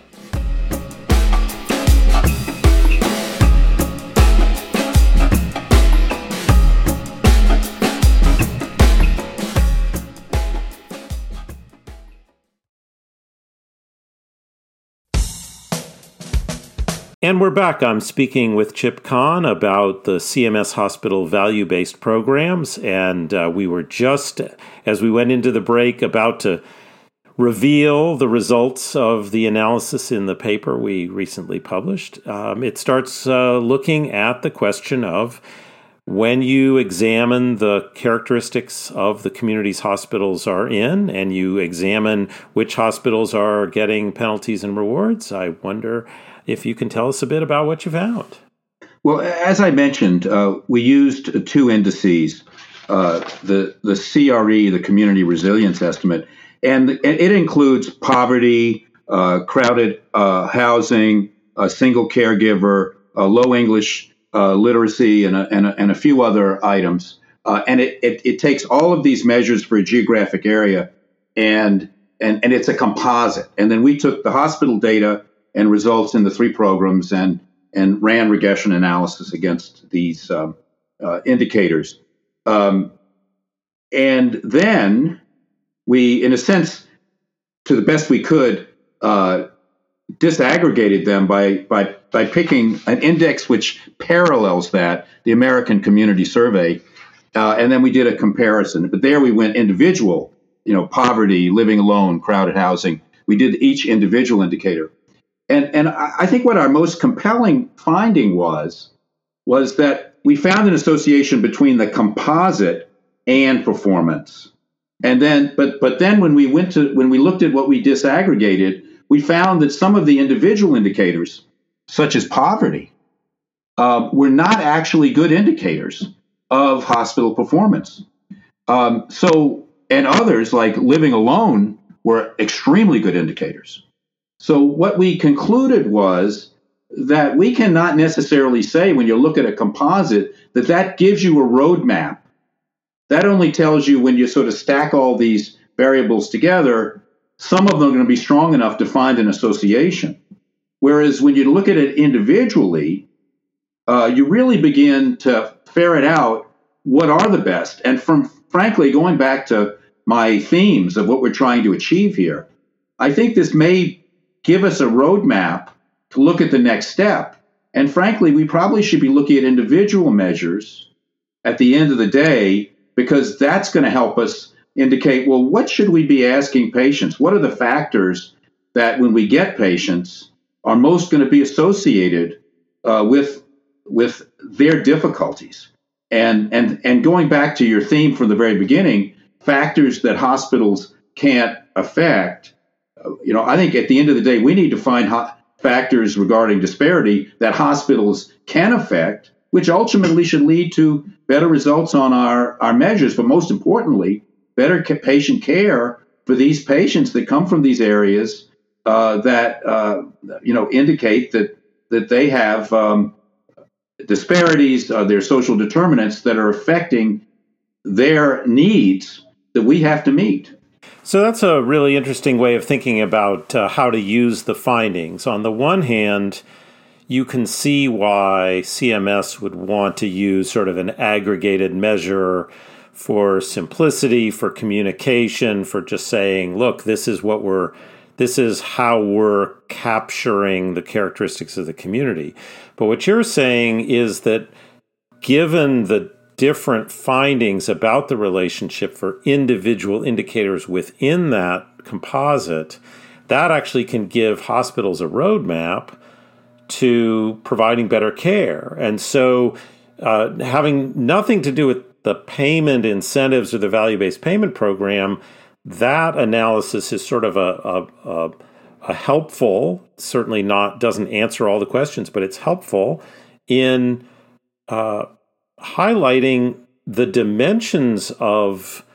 And 17.25 17.41
we're 17.41 17.49
back. 17.49 17.81
I'm 17.81 18.01
speaking 18.01 18.53
with 18.53 18.75
Chip 18.75 19.01
Kahn 19.01 19.45
about 19.45 20.03
the 20.03 20.17
CMS 20.17 20.73
Hospital 20.73 21.25
value 21.25 21.65
based 21.65 21.99
programs. 21.99 22.77
And 22.77 23.33
uh, 23.33 23.51
we 23.51 23.65
were 23.65 23.81
just, 23.81 24.41
as 24.85 25.01
we 25.01 25.09
went 25.09 25.31
into 25.31 25.51
the 25.51 25.59
break, 25.59 26.03
about 26.03 26.39
to 26.41 26.61
reveal 27.35 28.15
the 28.15 28.29
results 28.29 28.95
of 28.95 29.31
the 29.31 29.47
analysis 29.47 30.11
in 30.11 30.27
the 30.27 30.35
paper 30.35 30.77
we 30.77 31.07
recently 31.07 31.59
published. 31.59 32.19
Um, 32.27 32.63
it 32.63 32.77
starts 32.77 33.25
uh, 33.25 33.57
looking 33.57 34.11
at 34.11 34.43
the 34.43 34.51
question 34.51 35.03
of 35.03 35.41
when 36.05 36.43
you 36.43 36.77
examine 36.77 37.55
the 37.55 37.89
characteristics 37.95 38.91
of 38.91 39.23
the 39.23 39.31
communities 39.31 39.79
hospitals 39.79 40.45
are 40.45 40.67
in 40.67 41.09
and 41.09 41.35
you 41.35 41.57
examine 41.57 42.29
which 42.53 42.75
hospitals 42.75 43.33
are 43.33 43.65
getting 43.65 44.11
penalties 44.11 44.63
and 44.63 44.77
rewards, 44.77 45.31
I 45.31 45.49
wonder 45.63 46.05
if 46.45 46.65
you 46.65 46.75
can 46.75 46.89
tell 46.89 47.07
us 47.07 47.21
a 47.21 47.27
bit 47.27 47.43
about 47.43 47.67
what 47.67 47.85
you 47.85 47.91
found. 47.91 48.37
Well, 49.03 49.21
as 49.21 49.59
I 49.59 49.71
mentioned, 49.71 50.25
uh, 50.25 50.59
we 50.67 50.81
used 50.81 51.47
two 51.47 51.69
indices 51.69 52.43
uh, 52.89 53.19
the, 53.43 53.75
the 53.83 53.95
CRE, 53.95 54.71
the 54.71 54.79
Community 54.83 55.23
Resilience 55.23 55.81
Estimate, 55.81 56.27
and 56.61 56.89
it 56.89 57.31
includes 57.31 57.89
poverty, 57.89 58.87
uh, 59.07 59.41
crowded 59.41 60.01
uh, 60.13 60.47
housing, 60.47 61.29
a 61.57 61.69
single 61.69 62.09
caregiver, 62.09 62.95
low 63.15 63.55
English 63.55 64.11
uh, 64.33 64.53
literacy, 64.53 65.25
and 65.25 65.35
a, 65.35 65.47
and, 65.51 65.67
a, 65.67 65.75
and 65.79 65.91
a, 65.91 65.95
few 65.95 66.21
other 66.21 66.63
items. 66.65 67.19
Uh, 67.45 67.63
and 67.67 67.79
it, 67.79 67.99
it, 68.03 68.21
it 68.25 68.39
takes 68.39 68.65
all 68.65 68.91
of 68.91 69.03
these 69.03 69.23
measures 69.23 69.63
for 69.63 69.77
a 69.77 69.83
geographic 69.83 70.45
area 70.45 70.89
and 71.35 71.89
and, 72.21 72.43
and 72.43 72.53
it's 72.53 72.67
a 72.67 72.73
composite. 72.73 73.49
And 73.57 73.69
then 73.69 73.83
we 73.83 73.97
took 73.97 74.23
the 74.23 74.31
hospital 74.31 74.79
data 74.79 75.25
and 75.55 75.71
results 75.71 76.13
in 76.13 76.23
the 76.23 76.29
three 76.29 76.51
programs 76.51 77.11
and, 77.13 77.39
and 77.73 78.03
ran 78.03 78.29
regression 78.29 78.73
analysis 78.73 79.33
against 79.33 79.89
these 79.89 80.29
um, 80.29 80.55
uh, 81.03 81.21
indicators. 81.25 81.99
Um, 82.45 82.91
and 83.91 84.41
then 84.43 85.21
we, 85.87 86.23
in 86.23 86.33
a 86.33 86.37
sense, 86.37 86.85
to 87.65 87.75
the 87.75 87.81
best 87.81 88.09
we 88.09 88.21
could, 88.21 88.67
uh, 89.01 89.45
disaggregated 90.17 91.05
them 91.05 91.25
by, 91.25 91.57
by, 91.57 91.95
by 92.11 92.25
picking 92.25 92.79
an 92.85 93.01
index 93.01 93.49
which 93.49 93.81
parallels 93.97 94.71
that, 94.71 95.07
the 95.23 95.31
American 95.31 95.81
Community 95.81 96.25
Survey. 96.25 96.81
Uh, 97.33 97.55
and 97.57 97.71
then 97.71 97.81
we 97.81 97.91
did 97.91 98.07
a 98.07 98.15
comparison. 98.15 98.89
But 98.89 99.01
there 99.01 99.19
we 99.19 99.31
went 99.31 99.55
individual, 99.55 100.31
you 100.63 100.73
know, 100.73 100.85
poverty, 100.85 101.49
living 101.49 101.79
alone, 101.79 102.19
crowded 102.19 102.55
housing. 102.55 103.01
We 103.25 103.35
did 103.35 103.55
each 103.55 103.87
individual 103.87 104.43
indicator. 104.43 104.91
And, 105.47 105.75
and 105.75 105.89
I 105.89 106.25
think 106.25 106.43
what 106.43 106.57
our 106.57 106.69
most 106.69 106.99
compelling 106.99 107.69
finding 107.77 108.35
was 108.35 108.89
was 109.45 109.75
that 109.77 110.15
we 110.23 110.35
found 110.35 110.67
an 110.67 110.73
association 110.73 111.41
between 111.41 111.77
the 111.77 111.87
composite 111.87 112.91
and 113.27 113.63
performance. 113.63 114.51
And 115.03 115.21
then, 115.21 115.53
but 115.55 115.79
but 115.79 115.99
then 115.99 116.19
when 116.19 116.35
we 116.35 116.47
went 116.47 116.71
to 116.73 116.95
when 116.95 117.09
we 117.09 117.19
looked 117.19 117.43
at 117.43 117.53
what 117.53 117.67
we 117.67 117.83
disaggregated, 117.83 118.83
we 119.09 119.21
found 119.21 119.61
that 119.61 119.71
some 119.71 119.95
of 119.95 120.05
the 120.05 120.19
individual 120.19 120.75
indicators, 120.75 121.43
such 121.87 122.15
as 122.15 122.25
poverty, 122.25 122.91
uh, 123.77 124.09
were 124.13 124.29
not 124.29 124.61
actually 124.61 125.11
good 125.11 125.31
indicators 125.31 126.07
of 126.49 126.83
hospital 126.83 127.35
performance. 127.35 128.03
Um, 128.67 129.05
so, 129.09 129.67
and 129.89 130.07
others 130.07 130.53
like 130.53 130.77
living 130.77 131.13
alone 131.13 131.77
were 132.03 132.33
extremely 132.39 132.99
good 132.99 133.15
indicators. 133.15 133.84
So, 134.37 134.61
what 134.61 134.97
we 134.97 135.17
concluded 135.17 135.87
was 135.87 136.51
that 136.91 137.35
we 137.35 137.55
cannot 137.55 137.97
necessarily 137.97 138.61
say 138.61 138.93
when 138.93 139.07
you 139.07 139.17
look 139.17 139.37
at 139.37 139.45
a 139.45 139.53
composite 139.53 140.35
that 140.53 140.67
that 140.67 140.97
gives 140.97 141.23
you 141.23 141.41
a 141.41 141.47
roadmap. 141.47 142.19
That 143.09 143.25
only 143.25 143.51
tells 143.51 143.87
you 143.87 143.99
when 143.99 144.17
you 144.17 144.27
sort 144.27 144.47
of 144.47 144.53
stack 144.53 144.93
all 144.93 145.17
these 145.17 145.57
variables 145.77 146.29
together, 146.29 147.03
some 147.37 147.67
of 147.67 147.79
them 147.79 147.89
are 147.89 147.93
going 147.93 147.99
to 147.99 148.05
be 148.05 148.15
strong 148.15 148.53
enough 148.53 148.77
to 148.77 148.85
find 148.85 149.19
an 149.19 149.27
association. 149.27 150.19
Whereas 150.79 151.21
when 151.21 151.35
you 151.35 151.51
look 151.51 151.67
at 151.67 151.77
it 151.77 151.95
individually, 151.95 153.07
uh, 153.87 154.11
you 154.13 154.25
really 154.25 154.61
begin 154.61 155.17
to 155.17 155.53
ferret 155.65 156.05
out 156.05 156.51
what 156.83 157.09
are 157.09 157.27
the 157.27 157.37
best. 157.37 157.81
And 157.83 158.01
from 158.01 158.29
frankly, 158.49 158.91
going 158.91 159.17
back 159.17 159.47
to 159.47 159.77
my 160.05 160.39
themes 160.39 160.97
of 160.97 161.07
what 161.07 161.21
we're 161.21 161.33
trying 161.33 161.63
to 161.63 161.73
achieve 161.73 162.15
here, 162.15 162.47
I 162.99 163.11
think 163.11 163.35
this 163.35 163.53
may 163.53 164.04
give 164.45 164.63
us 164.63 164.79
a 164.79 164.85
roadmap 164.85 165.69
to 166.11 166.21
look 166.21 166.39
at 166.39 166.51
the 166.51 166.59
next 166.59 166.87
step. 166.87 167.35
And 167.73 167.91
frankly, 167.91 168.31
we 168.31 168.45
probably 168.45 168.83
should 168.83 169.01
be 169.01 169.09
looking 169.09 169.37
at 169.37 169.43
individual 169.43 170.11
measures 170.11 170.89
at 171.43 171.57
the 171.57 171.75
end 171.75 171.91
of 171.91 171.97
the 171.97 172.07
day 172.07 172.71
because 172.95 173.37
that's 173.37 173.73
going 173.73 173.83
to 173.83 173.89
help 173.89 174.17
us 174.17 174.53
indicate 174.75 175.27
well, 175.27 175.43
what 175.43 175.69
should 175.69 175.89
we 175.89 176.05
be 176.05 176.25
asking 176.25 176.71
patients? 176.71 177.19
What 177.19 177.33
are 177.33 177.39
the 177.39 177.55
factors 177.55 178.33
that 178.75 178.99
when 178.99 179.13
we 179.13 179.27
get 179.27 179.57
patients 179.57 180.31
are 180.63 180.75
most 180.75 181.11
going 181.11 181.23
to 181.23 181.29
be 181.29 181.41
associated 181.41 182.39
uh, 182.83 183.05
with, 183.09 183.43
with 183.85 184.21
their 184.39 184.81
difficulties? 184.83 185.69
And, 186.11 186.53
and, 186.53 186.81
and 186.83 187.03
going 187.03 187.29
back 187.29 187.57
to 187.57 187.65
your 187.65 187.81
theme 187.81 188.15
from 188.15 188.29
the 188.29 188.35
very 188.35 188.57
beginning, 188.57 189.15
factors 189.39 190.03
that 190.03 190.17
hospitals 190.17 190.93
can't 191.15 191.57
affect, 191.75 192.53
you 193.23 193.33
know, 193.33 193.43
I 193.43 193.55
think 193.55 193.75
at 193.75 193.87
the 193.87 193.99
end 193.99 194.09
of 194.09 194.15
the 194.15 194.21
day, 194.21 194.39
we 194.39 194.53
need 194.53 194.71
to 194.71 194.77
find 194.77 195.07
ho- 195.07 195.29
factors 195.57 196.17
regarding 196.17 196.59
disparity 196.59 197.31
that 197.39 197.55
hospitals 197.55 198.31
can 198.45 198.73
affect, 198.73 199.31
which 199.51 199.69
ultimately 199.69 200.23
should 200.23 200.41
lead 200.41 200.73
to 200.73 201.09
better 201.27 201.47
results 201.47 201.95
on 201.95 202.13
our, 202.13 202.61
our 202.61 202.73
measures. 202.73 203.15
But 203.15 203.25
most 203.25 203.51
importantly, 203.51 204.23
better 204.55 204.81
patient 204.81 205.43
care 205.43 205.99
for 206.25 206.35
these 206.35 206.63
patients 206.63 207.13
that 207.13 207.27
come 207.27 207.47
from 207.47 207.61
these 207.61 207.81
areas 207.81 208.47
uh, 208.85 209.17
that 209.21 209.65
uh, 209.65 210.03
you 210.43 210.53
know 210.53 210.69
indicate 210.71 211.31
that 211.31 211.57
that 211.89 212.09
they 212.09 212.29
have 212.29 212.71
um, 212.73 213.15
disparities, 214.05 214.91
uh, 214.91 215.03
their 215.03 215.21
social 215.21 215.57
determinants 215.57 216.21
that 216.21 216.37
are 216.37 216.49
affecting 216.49 217.25
their 217.83 218.45
needs 218.45 219.25
that 219.53 219.63
we 219.63 219.81
have 219.81 220.03
to 220.03 220.11
meet. 220.11 220.53
So 221.05 221.21
that's 221.21 221.43
a 221.43 221.61
really 221.61 221.95
interesting 221.95 222.39
way 222.39 222.55
of 222.55 222.65
thinking 222.65 222.99
about 222.99 223.53
uh, 223.53 223.67
how 223.67 223.91
to 223.91 223.99
use 223.99 224.43
the 224.43 224.55
findings. 224.55 225.27
On 225.27 225.43
the 225.43 225.51
one 225.51 225.83
hand, 225.83 226.41
you 227.07 227.25
can 227.25 227.45
see 227.45 227.87
why 227.87 228.63
CMS 228.63 229.39
would 229.39 229.53
want 229.53 229.97
to 229.97 230.07
use 230.07 230.49
sort 230.49 230.67
of 230.67 230.79
an 230.79 230.89
aggregated 230.89 231.75
measure 231.75 232.49
for 232.91 233.39
simplicity, 233.39 234.31
for 234.31 234.49
communication, 234.49 235.63
for 235.63 235.79
just 235.79 236.07
saying, 236.07 236.57
look, 236.57 236.85
this 236.85 237.07
is 237.07 237.21
what 237.21 237.43
we're 237.43 237.71
this 238.17 238.39
is 238.39 238.61
how 238.61 238.99
we're 238.99 239.53
capturing 239.67 240.73
the 240.73 240.81
characteristics 240.81 241.55
of 241.55 241.67
the 241.67 241.73
community. 241.73 242.33
But 242.77 242.85
what 242.85 243.05
you're 243.05 243.23
saying 243.23 243.81
is 243.91 244.21
that 244.21 244.49
given 245.21 245.83
the 245.83 246.14
different 246.37 246.91
findings 246.91 247.69
about 247.69 248.07
the 248.07 248.17
relationship 248.17 248.93
for 248.93 249.21
individual 249.23 250.03
indicators 250.03 250.67
within 250.67 251.29
that 251.29 251.67
composite, 251.83 252.79
that 253.27 253.51
actually 253.51 253.85
can 253.85 254.07
give 254.07 254.41
hospitals 254.41 255.01
a 255.01 255.07
roadmap 255.07 255.97
to 256.67 257.39
providing 257.43 257.87
better 257.87 258.11
care. 258.11 258.75
And 258.79 258.99
so, 258.99 259.55
uh, 259.99 260.37
having 260.39 260.93
nothing 260.95 261.41
to 261.43 261.51
do 261.51 261.67
with 261.67 261.83
the 262.03 262.15
payment 262.15 262.85
incentives 262.85 263.53
or 263.53 263.57
the 263.57 263.69
value 263.69 263.97
based 263.97 264.21
payment 264.21 264.55
program, 264.55 265.21
that 265.63 266.17
analysis 266.17 266.93
is 266.93 267.05
sort 267.05 267.25
of 267.25 267.37
a, 267.37 267.39
a, 267.39 268.09
a, 268.09 268.31
a 268.89 268.93
helpful, 268.93 269.87
certainly 269.97 270.43
not 270.43 270.79
doesn't 270.79 271.07
answer 271.07 271.47
all 271.47 271.59
the 271.59 271.65
questions, 271.65 272.09
but 272.09 272.23
it's 272.23 272.37
helpful 272.37 273.01
in 273.47 274.07
uh, 274.67 275.05
highlighting 275.65 276.57
the 276.85 277.05
dimensions 277.05 278.11
of 278.11 278.85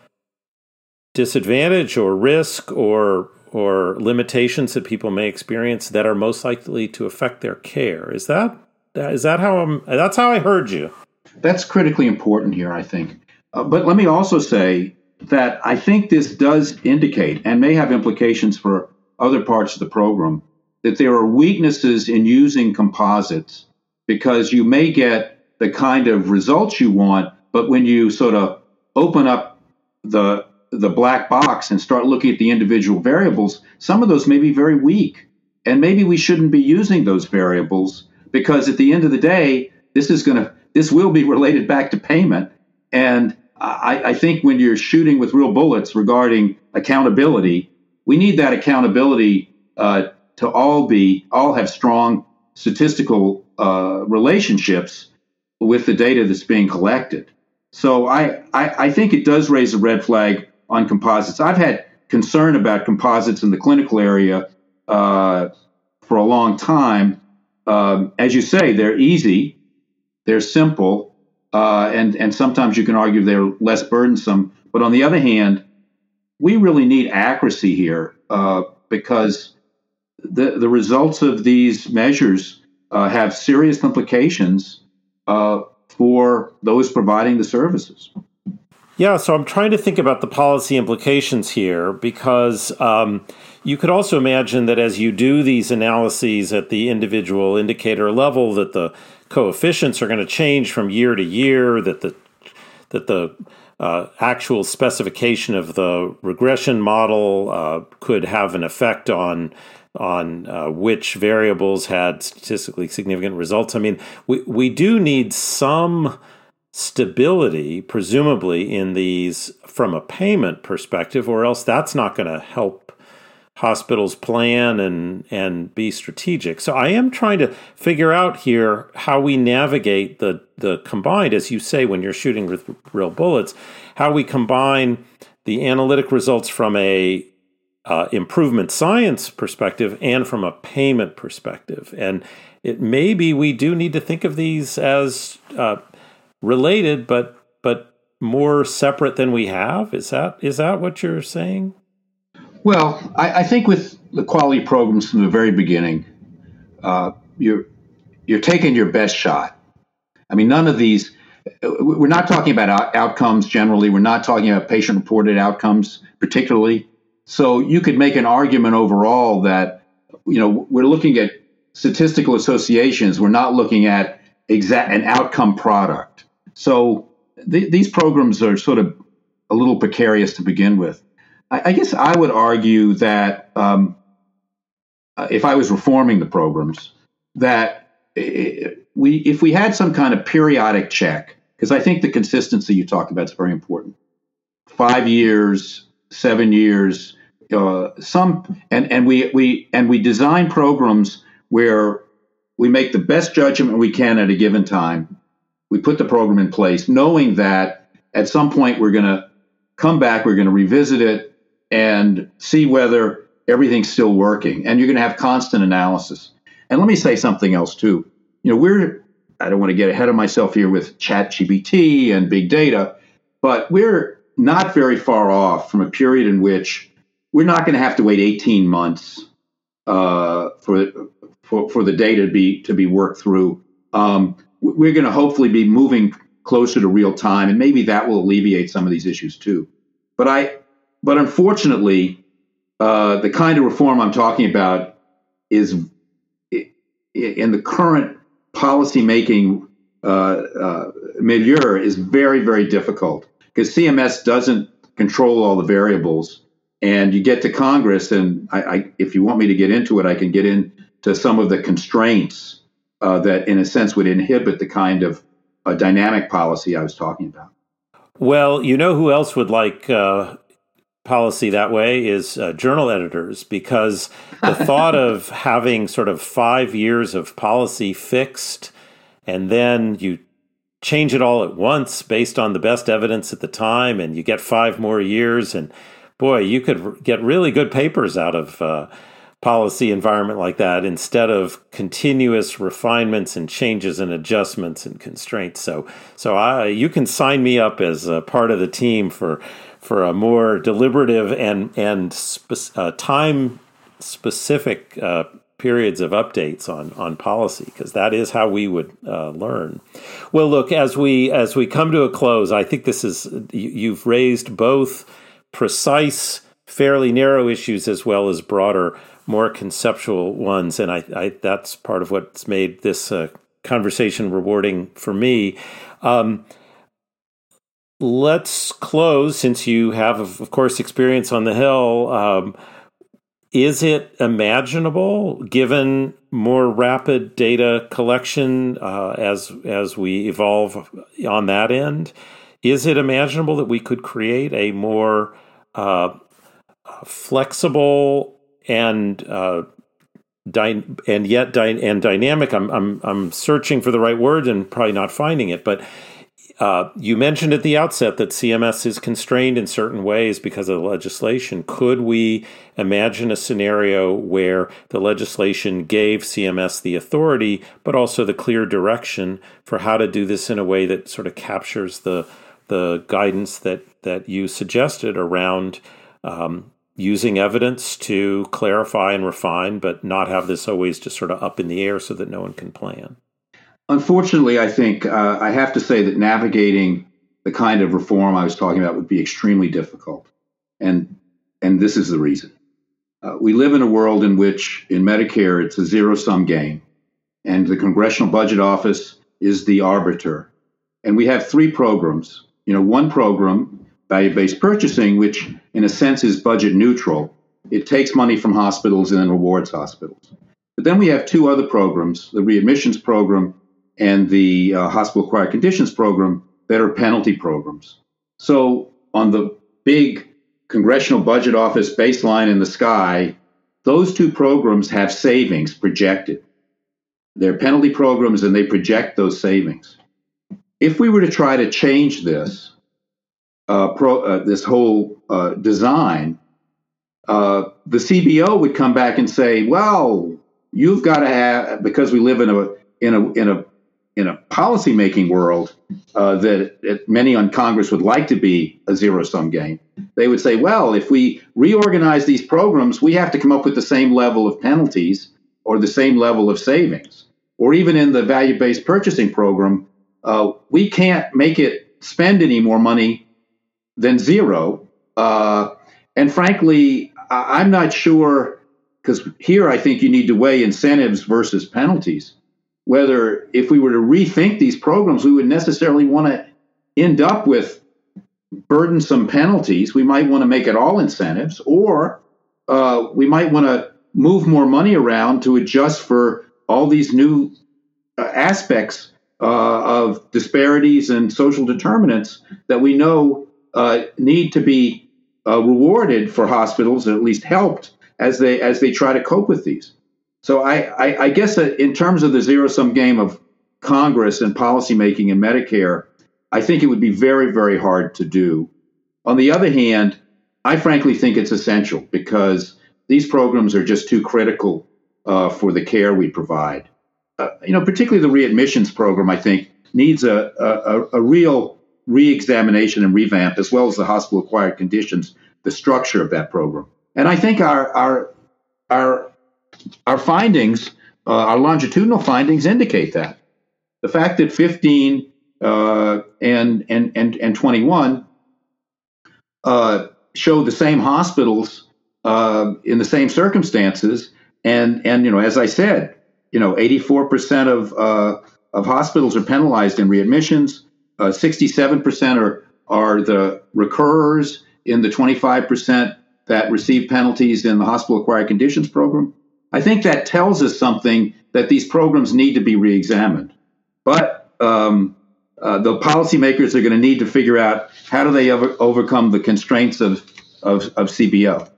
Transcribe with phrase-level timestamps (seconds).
[1.15, 7.05] disadvantage or risk or or limitations that people may experience that are most likely to
[7.05, 8.13] affect their care.
[8.15, 8.57] Is that
[8.95, 9.83] is that how I'm?
[9.87, 10.93] That's how I heard you.
[11.37, 13.21] That's critically important here, I think.
[13.53, 17.93] Uh, but let me also say that I think this does indicate and may have
[17.93, 20.43] implications for other parts of the program
[20.83, 23.67] that there are weaknesses in using composites
[24.07, 28.61] because you may get the kind of results you want, but when you sort of
[28.96, 29.61] open up
[30.03, 34.38] the the black box and start looking at the individual variables, some of those may
[34.38, 35.27] be very weak.
[35.66, 39.73] And maybe we shouldn't be using those variables because at the end of the day,
[39.94, 42.53] this is to this will be related back to payment.
[42.92, 47.70] And I, I think when you're shooting with real bullets regarding accountability,
[48.07, 55.10] we need that accountability uh, to all be all have strong statistical uh, relationships
[55.61, 57.31] with the data that's being collected.
[57.73, 61.38] So I, I, I, think it does raise a red flag on composites.
[61.38, 64.49] I've had concern about composites in the clinical area
[64.88, 65.51] uh,
[66.03, 67.20] for a long time.
[67.66, 69.59] Um, as you say, they're easy,
[70.27, 71.14] they're simple,
[71.53, 74.53] uh, and and sometimes you can argue they're less burdensome.
[74.73, 75.64] But on the other hand,
[76.40, 79.55] we really need accuracy here uh, because
[80.18, 84.80] the the results of these measures uh, have serious implications
[85.31, 88.11] uh, for those providing the services.
[88.97, 93.25] Yeah, so I'm trying to think about the policy implications here because um,
[93.62, 98.53] you could also imagine that as you do these analyses at the individual indicator level,
[98.55, 98.93] that the
[99.29, 102.14] coefficients are going to change from year to year, that the
[102.90, 103.37] that the
[103.79, 109.55] uh, actual specification of the regression model uh, could have an effect on
[109.98, 113.74] on uh, which variables had statistically significant results.
[113.74, 116.18] I mean, we we do need some
[116.72, 122.92] stability, presumably in these from a payment perspective, or else that's not going to help
[123.57, 126.61] hospitals plan and and be strategic.
[126.61, 131.50] So I am trying to figure out here how we navigate the the combined, as
[131.50, 133.55] you say, when you're shooting with real bullets,
[133.96, 135.05] how we combine
[135.44, 137.26] the analytic results from a
[137.85, 141.95] uh, improvement science perspective and from a payment perspective.
[141.97, 142.25] And
[142.62, 145.77] it maybe we do need to think of these as uh,
[146.43, 149.95] related, but but more separate than we have.
[149.95, 151.75] Is that is that what you're saying?
[152.62, 156.05] Well, I, I think with the quality programs from the very beginning,
[156.83, 157.64] uh, you're
[158.27, 159.59] you're taking your best shot.
[160.29, 161.12] I mean, none of these.
[161.62, 163.88] We're not talking about outcomes generally.
[163.88, 166.87] We're not talking about patient-reported outcomes particularly.
[167.31, 169.85] So you could make an argument overall that
[170.27, 171.31] you know we're looking at
[171.75, 173.21] statistical associations.
[173.21, 176.25] We're not looking at exact an outcome product.
[176.55, 177.09] So
[177.49, 179.01] th- these programs are sort of
[179.49, 181.05] a little precarious to begin with.
[181.53, 183.95] I, I guess I would argue that um,
[185.16, 186.90] uh, if I was reforming the programs,
[187.37, 192.75] that we if we had some kind of periodic check, because I think the consistency
[192.75, 193.95] you talked about is very important.
[194.66, 197.16] Five years, seven years,
[197.53, 202.03] uh, some, and and we we and we design programs where
[202.57, 205.17] we make the best judgment we can at a given time.
[205.71, 209.29] We put the program in place, knowing that at some point we're going to
[209.77, 211.35] come back, we're going to revisit it,
[211.71, 214.67] and see whether everything's still working.
[214.67, 216.33] And you're going to have constant analysis.
[216.69, 218.07] And let me say something else too.
[218.43, 219.05] You know, we're
[219.41, 222.97] I don't want to get ahead of myself here with ChatGPT and big data,
[223.41, 226.89] but we're not very far off from a period in which
[227.33, 229.25] we're not going to have to wait 18 months
[229.87, 230.87] uh, for,
[231.43, 233.64] for for the data to be to be worked through.
[233.93, 236.14] Um, we're going to hopefully be moving
[236.45, 239.69] closer to real time, and maybe that will alleviate some of these issues too.
[240.16, 240.59] But I
[241.03, 242.25] but unfortunately,
[242.79, 244.99] uh, the kind of reform I'm talking about
[245.49, 245.73] is
[247.14, 248.19] in the current
[248.53, 249.66] policymaking
[250.03, 256.43] uh, uh, milieu is very, very difficult because CMS doesn't control all the variables.
[256.83, 260.01] And you get to Congress, and I, I, if you want me to get into
[260.01, 262.61] it, I can get into some of the constraints
[263.03, 265.23] uh, that, in a sense, would inhibit the kind of
[265.66, 267.51] uh, dynamic policy I was talking about.
[268.19, 270.37] Well, you know who else would like uh,
[271.05, 274.11] policy that way is uh, journal editors because
[274.43, 278.73] the thought of having sort of five years of policy fixed
[279.27, 280.19] and then you
[280.83, 284.23] change it all at once based on the best evidence at the time and you
[284.23, 285.73] get five more years and
[286.21, 288.87] boy you could get really good papers out of uh,
[289.41, 295.89] policy environment like that instead of continuous refinements and changes and adjustments and constraints so
[296.15, 299.41] so I, you can sign me up as a part of the team for
[299.81, 303.59] for a more deliberative and and spe- uh, time
[303.99, 305.25] specific uh,
[305.57, 309.81] periods of updates on on policy because that is how we would uh, learn.
[310.33, 314.07] Well, look as we as we come to a close, I think this is you've
[314.07, 315.05] raised both
[315.53, 321.77] precise, fairly narrow issues as well as broader, more conceptual ones, and I, I that's
[321.77, 323.29] part of what's made this uh,
[323.65, 325.57] conversation rewarding for me.
[326.03, 326.45] Um,
[328.01, 332.13] let's close since you have, of course, experience on the Hill.
[332.13, 332.57] Um,
[333.53, 340.89] is it imaginable, given more rapid data collection uh, as as we evolve
[341.29, 342.13] on that end?
[342.63, 345.35] Is it imaginable that we could create a more
[345.75, 346.19] uh,
[347.05, 349.63] flexible and uh,
[350.51, 352.53] dy- and yet dy- and dynamic?
[352.53, 355.83] I'm I'm I'm searching for the right word and probably not finding it, but
[356.61, 360.83] uh, you mentioned at the outset that CMS is constrained in certain ways because of
[360.83, 361.65] the legislation.
[361.67, 368.35] Could we imagine a scenario where the legislation gave CMS the authority, but also the
[368.35, 372.27] clear direction for how to do this in a way that sort of captures the
[372.69, 375.81] the guidance that that you suggested around
[376.25, 381.43] um, using evidence to clarify and refine, but not have this always just sort of
[381.43, 383.17] up in the air so that no one can plan?
[383.89, 387.07] Unfortunately, I think uh, I have to say that navigating
[387.45, 390.29] the kind of reform I was talking about would be extremely difficult,
[390.79, 391.17] and
[391.63, 392.53] and this is the reason.
[393.23, 396.83] Uh, we live in a world in which, in Medicare, it's a zero sum game,
[397.45, 400.51] and the Congressional Budget Office is the arbiter.
[401.03, 402.45] And we have three programs.
[402.67, 403.80] You know, one program,
[404.11, 407.35] value based purchasing, which in a sense is budget neutral.
[407.70, 410.29] It takes money from hospitals and then rewards hospitals.
[410.77, 413.55] But then we have two other programs the readmissions program
[413.96, 417.99] and the uh, hospital acquired conditions program that are penalty programs.
[418.38, 420.29] So on the big
[420.68, 423.37] congressional budget office baseline in the sky,
[423.85, 426.44] those two programs have savings projected.
[427.37, 429.96] They're penalty programs and they project those savings.
[430.81, 432.73] If we were to try to change this,
[433.71, 436.39] pro, uh, this whole uh, design,
[437.29, 440.37] uh, the CBO would come back and say, "Well,
[440.73, 442.69] you've got to have because we live in a
[443.01, 443.65] in a in a
[444.17, 445.75] in a policymaking world
[446.15, 449.79] uh, that, that, many on Congress would like to be a zero sum game.
[450.17, 453.77] They would say, well, if we reorganize these programs, we have to come up with
[453.77, 455.29] the same level of penalties
[455.65, 457.27] or the same level of savings.
[457.57, 459.87] Or even in the value based purchasing program,
[460.25, 463.27] uh, we can't make it spend any more money
[463.96, 464.88] than zero.
[465.16, 465.70] Uh,
[466.16, 468.61] and frankly, I- I'm not sure,
[469.03, 472.35] because here I think you need to weigh incentives versus penalties
[472.85, 476.46] whether if we were to rethink these programs, we would necessarily want to
[476.96, 477.81] end up with
[478.68, 479.94] burdensome penalties.
[479.94, 482.20] We might want to make it all incentives, or
[482.68, 487.53] uh, we might want to move more money around to adjust for all these new
[488.18, 495.09] uh, aspects uh, of disparities and social determinants that we know uh, need to be
[495.47, 499.49] uh, rewarded for hospitals, or at least helped as they as they try to cope
[499.49, 499.93] with these.
[500.43, 503.39] So I, I, I guess in terms of the zero sum game of
[503.81, 506.05] Congress and policymaking in Medicare,
[506.53, 508.69] I think it would be very, very hard to do.
[509.25, 510.19] On the other hand,
[510.65, 512.77] I frankly think it's essential because
[513.09, 514.87] these programs are just too critical
[515.27, 516.89] uh, for the care we provide.
[517.39, 521.80] Uh, you know, particularly the readmissions program, I think, needs a, a, a real
[522.11, 526.87] reexamination and revamp, as well as the hospital acquired conditions, the structure of that program.
[527.14, 528.35] And I think our, our,
[528.88, 529.31] our
[530.07, 530.90] our findings,
[531.27, 533.38] uh, our longitudinal findings indicate that.
[534.03, 538.27] The fact that 15 uh, and, and, and, and 21
[539.64, 541.87] uh, show the same hospitals
[542.25, 544.31] uh, in the same circumstances.
[544.64, 546.14] And, and, you know, as I said,
[546.51, 548.40] you know, 84% of, uh,
[548.73, 550.81] of hospitals are penalized in readmissions.
[551.29, 558.21] 67% uh, are, are the recurrers in the 25% that receive penalties in the hospital
[558.21, 559.33] acquired conditions program.
[559.73, 563.53] I think that tells us something that these programs need to be reexamined.
[564.05, 565.17] But um,
[565.61, 569.31] uh, the policymakers are going to need to figure out how do they over- overcome
[569.31, 570.25] the constraints of,
[570.63, 571.71] of, of CBO.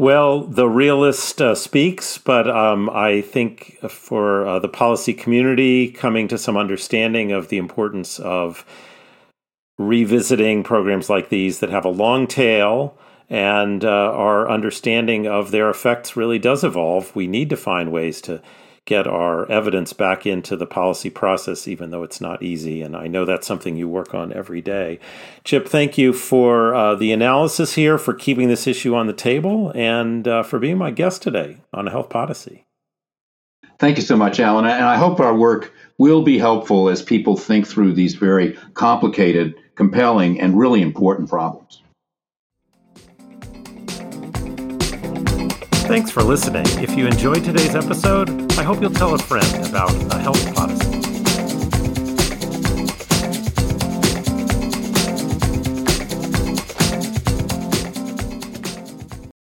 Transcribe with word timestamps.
Well, 0.00 0.44
the 0.44 0.66
realist 0.66 1.42
uh, 1.42 1.54
speaks, 1.54 2.16
but 2.16 2.48
um, 2.48 2.88
I 2.88 3.20
think 3.20 3.76
for 3.86 4.46
uh, 4.46 4.58
the 4.58 4.66
policy 4.66 5.12
community 5.12 5.90
coming 5.90 6.26
to 6.28 6.38
some 6.38 6.56
understanding 6.56 7.32
of 7.32 7.48
the 7.48 7.58
importance 7.58 8.18
of 8.18 8.64
revisiting 9.76 10.62
programs 10.62 11.10
like 11.10 11.28
these 11.28 11.60
that 11.60 11.68
have 11.68 11.84
a 11.84 11.90
long 11.90 12.26
tail 12.26 12.96
and 13.28 13.84
uh, 13.84 13.88
our 13.88 14.50
understanding 14.50 15.26
of 15.26 15.50
their 15.50 15.68
effects 15.68 16.16
really 16.16 16.38
does 16.38 16.64
evolve. 16.64 17.14
We 17.14 17.26
need 17.26 17.50
to 17.50 17.56
find 17.58 17.92
ways 17.92 18.22
to 18.22 18.40
get 18.90 19.06
our 19.06 19.48
evidence 19.48 19.92
back 19.92 20.26
into 20.26 20.56
the 20.56 20.66
policy 20.66 21.08
process, 21.08 21.68
even 21.68 21.92
though 21.92 22.02
it's 22.02 22.20
not 22.20 22.42
easy. 22.42 22.82
And 22.82 22.96
I 22.96 23.06
know 23.06 23.24
that's 23.24 23.46
something 23.46 23.76
you 23.76 23.88
work 23.88 24.14
on 24.14 24.32
every 24.32 24.60
day. 24.60 24.98
Chip, 25.44 25.68
thank 25.68 25.96
you 25.96 26.12
for 26.12 26.74
uh, 26.74 26.96
the 26.96 27.12
analysis 27.12 27.74
here, 27.74 27.98
for 27.98 28.12
keeping 28.12 28.48
this 28.48 28.66
issue 28.66 28.96
on 28.96 29.06
the 29.06 29.12
table, 29.12 29.70
and 29.76 30.26
uh, 30.26 30.42
for 30.42 30.58
being 30.58 30.76
my 30.76 30.90
guest 30.90 31.22
today 31.22 31.58
on 31.72 31.86
Health 31.86 32.08
Podyssey. 32.08 32.66
Thank 33.78 33.96
you 33.96 34.02
so 34.02 34.16
much, 34.16 34.40
Alan. 34.40 34.64
And 34.64 34.84
I 34.84 34.96
hope 34.96 35.20
our 35.20 35.36
work 35.36 35.72
will 35.96 36.22
be 36.22 36.36
helpful 36.36 36.88
as 36.88 37.00
people 37.00 37.36
think 37.36 37.68
through 37.68 37.92
these 37.92 38.16
very 38.16 38.58
complicated, 38.74 39.54
compelling, 39.76 40.40
and 40.40 40.58
really 40.58 40.82
important 40.82 41.28
problems. 41.28 41.80
Thanks 45.90 46.12
for 46.12 46.22
listening. 46.22 46.64
If 46.80 46.96
you 46.96 47.08
enjoyed 47.08 47.42
today's 47.42 47.74
episode, 47.74 48.52
I 48.52 48.62
hope 48.62 48.80
you'll 48.80 48.92
tell 48.92 49.12
a 49.12 49.18
friend 49.18 49.66
about 49.66 49.92
a 50.14 50.18
Health 50.18 50.54
Podyssey. 50.54 50.89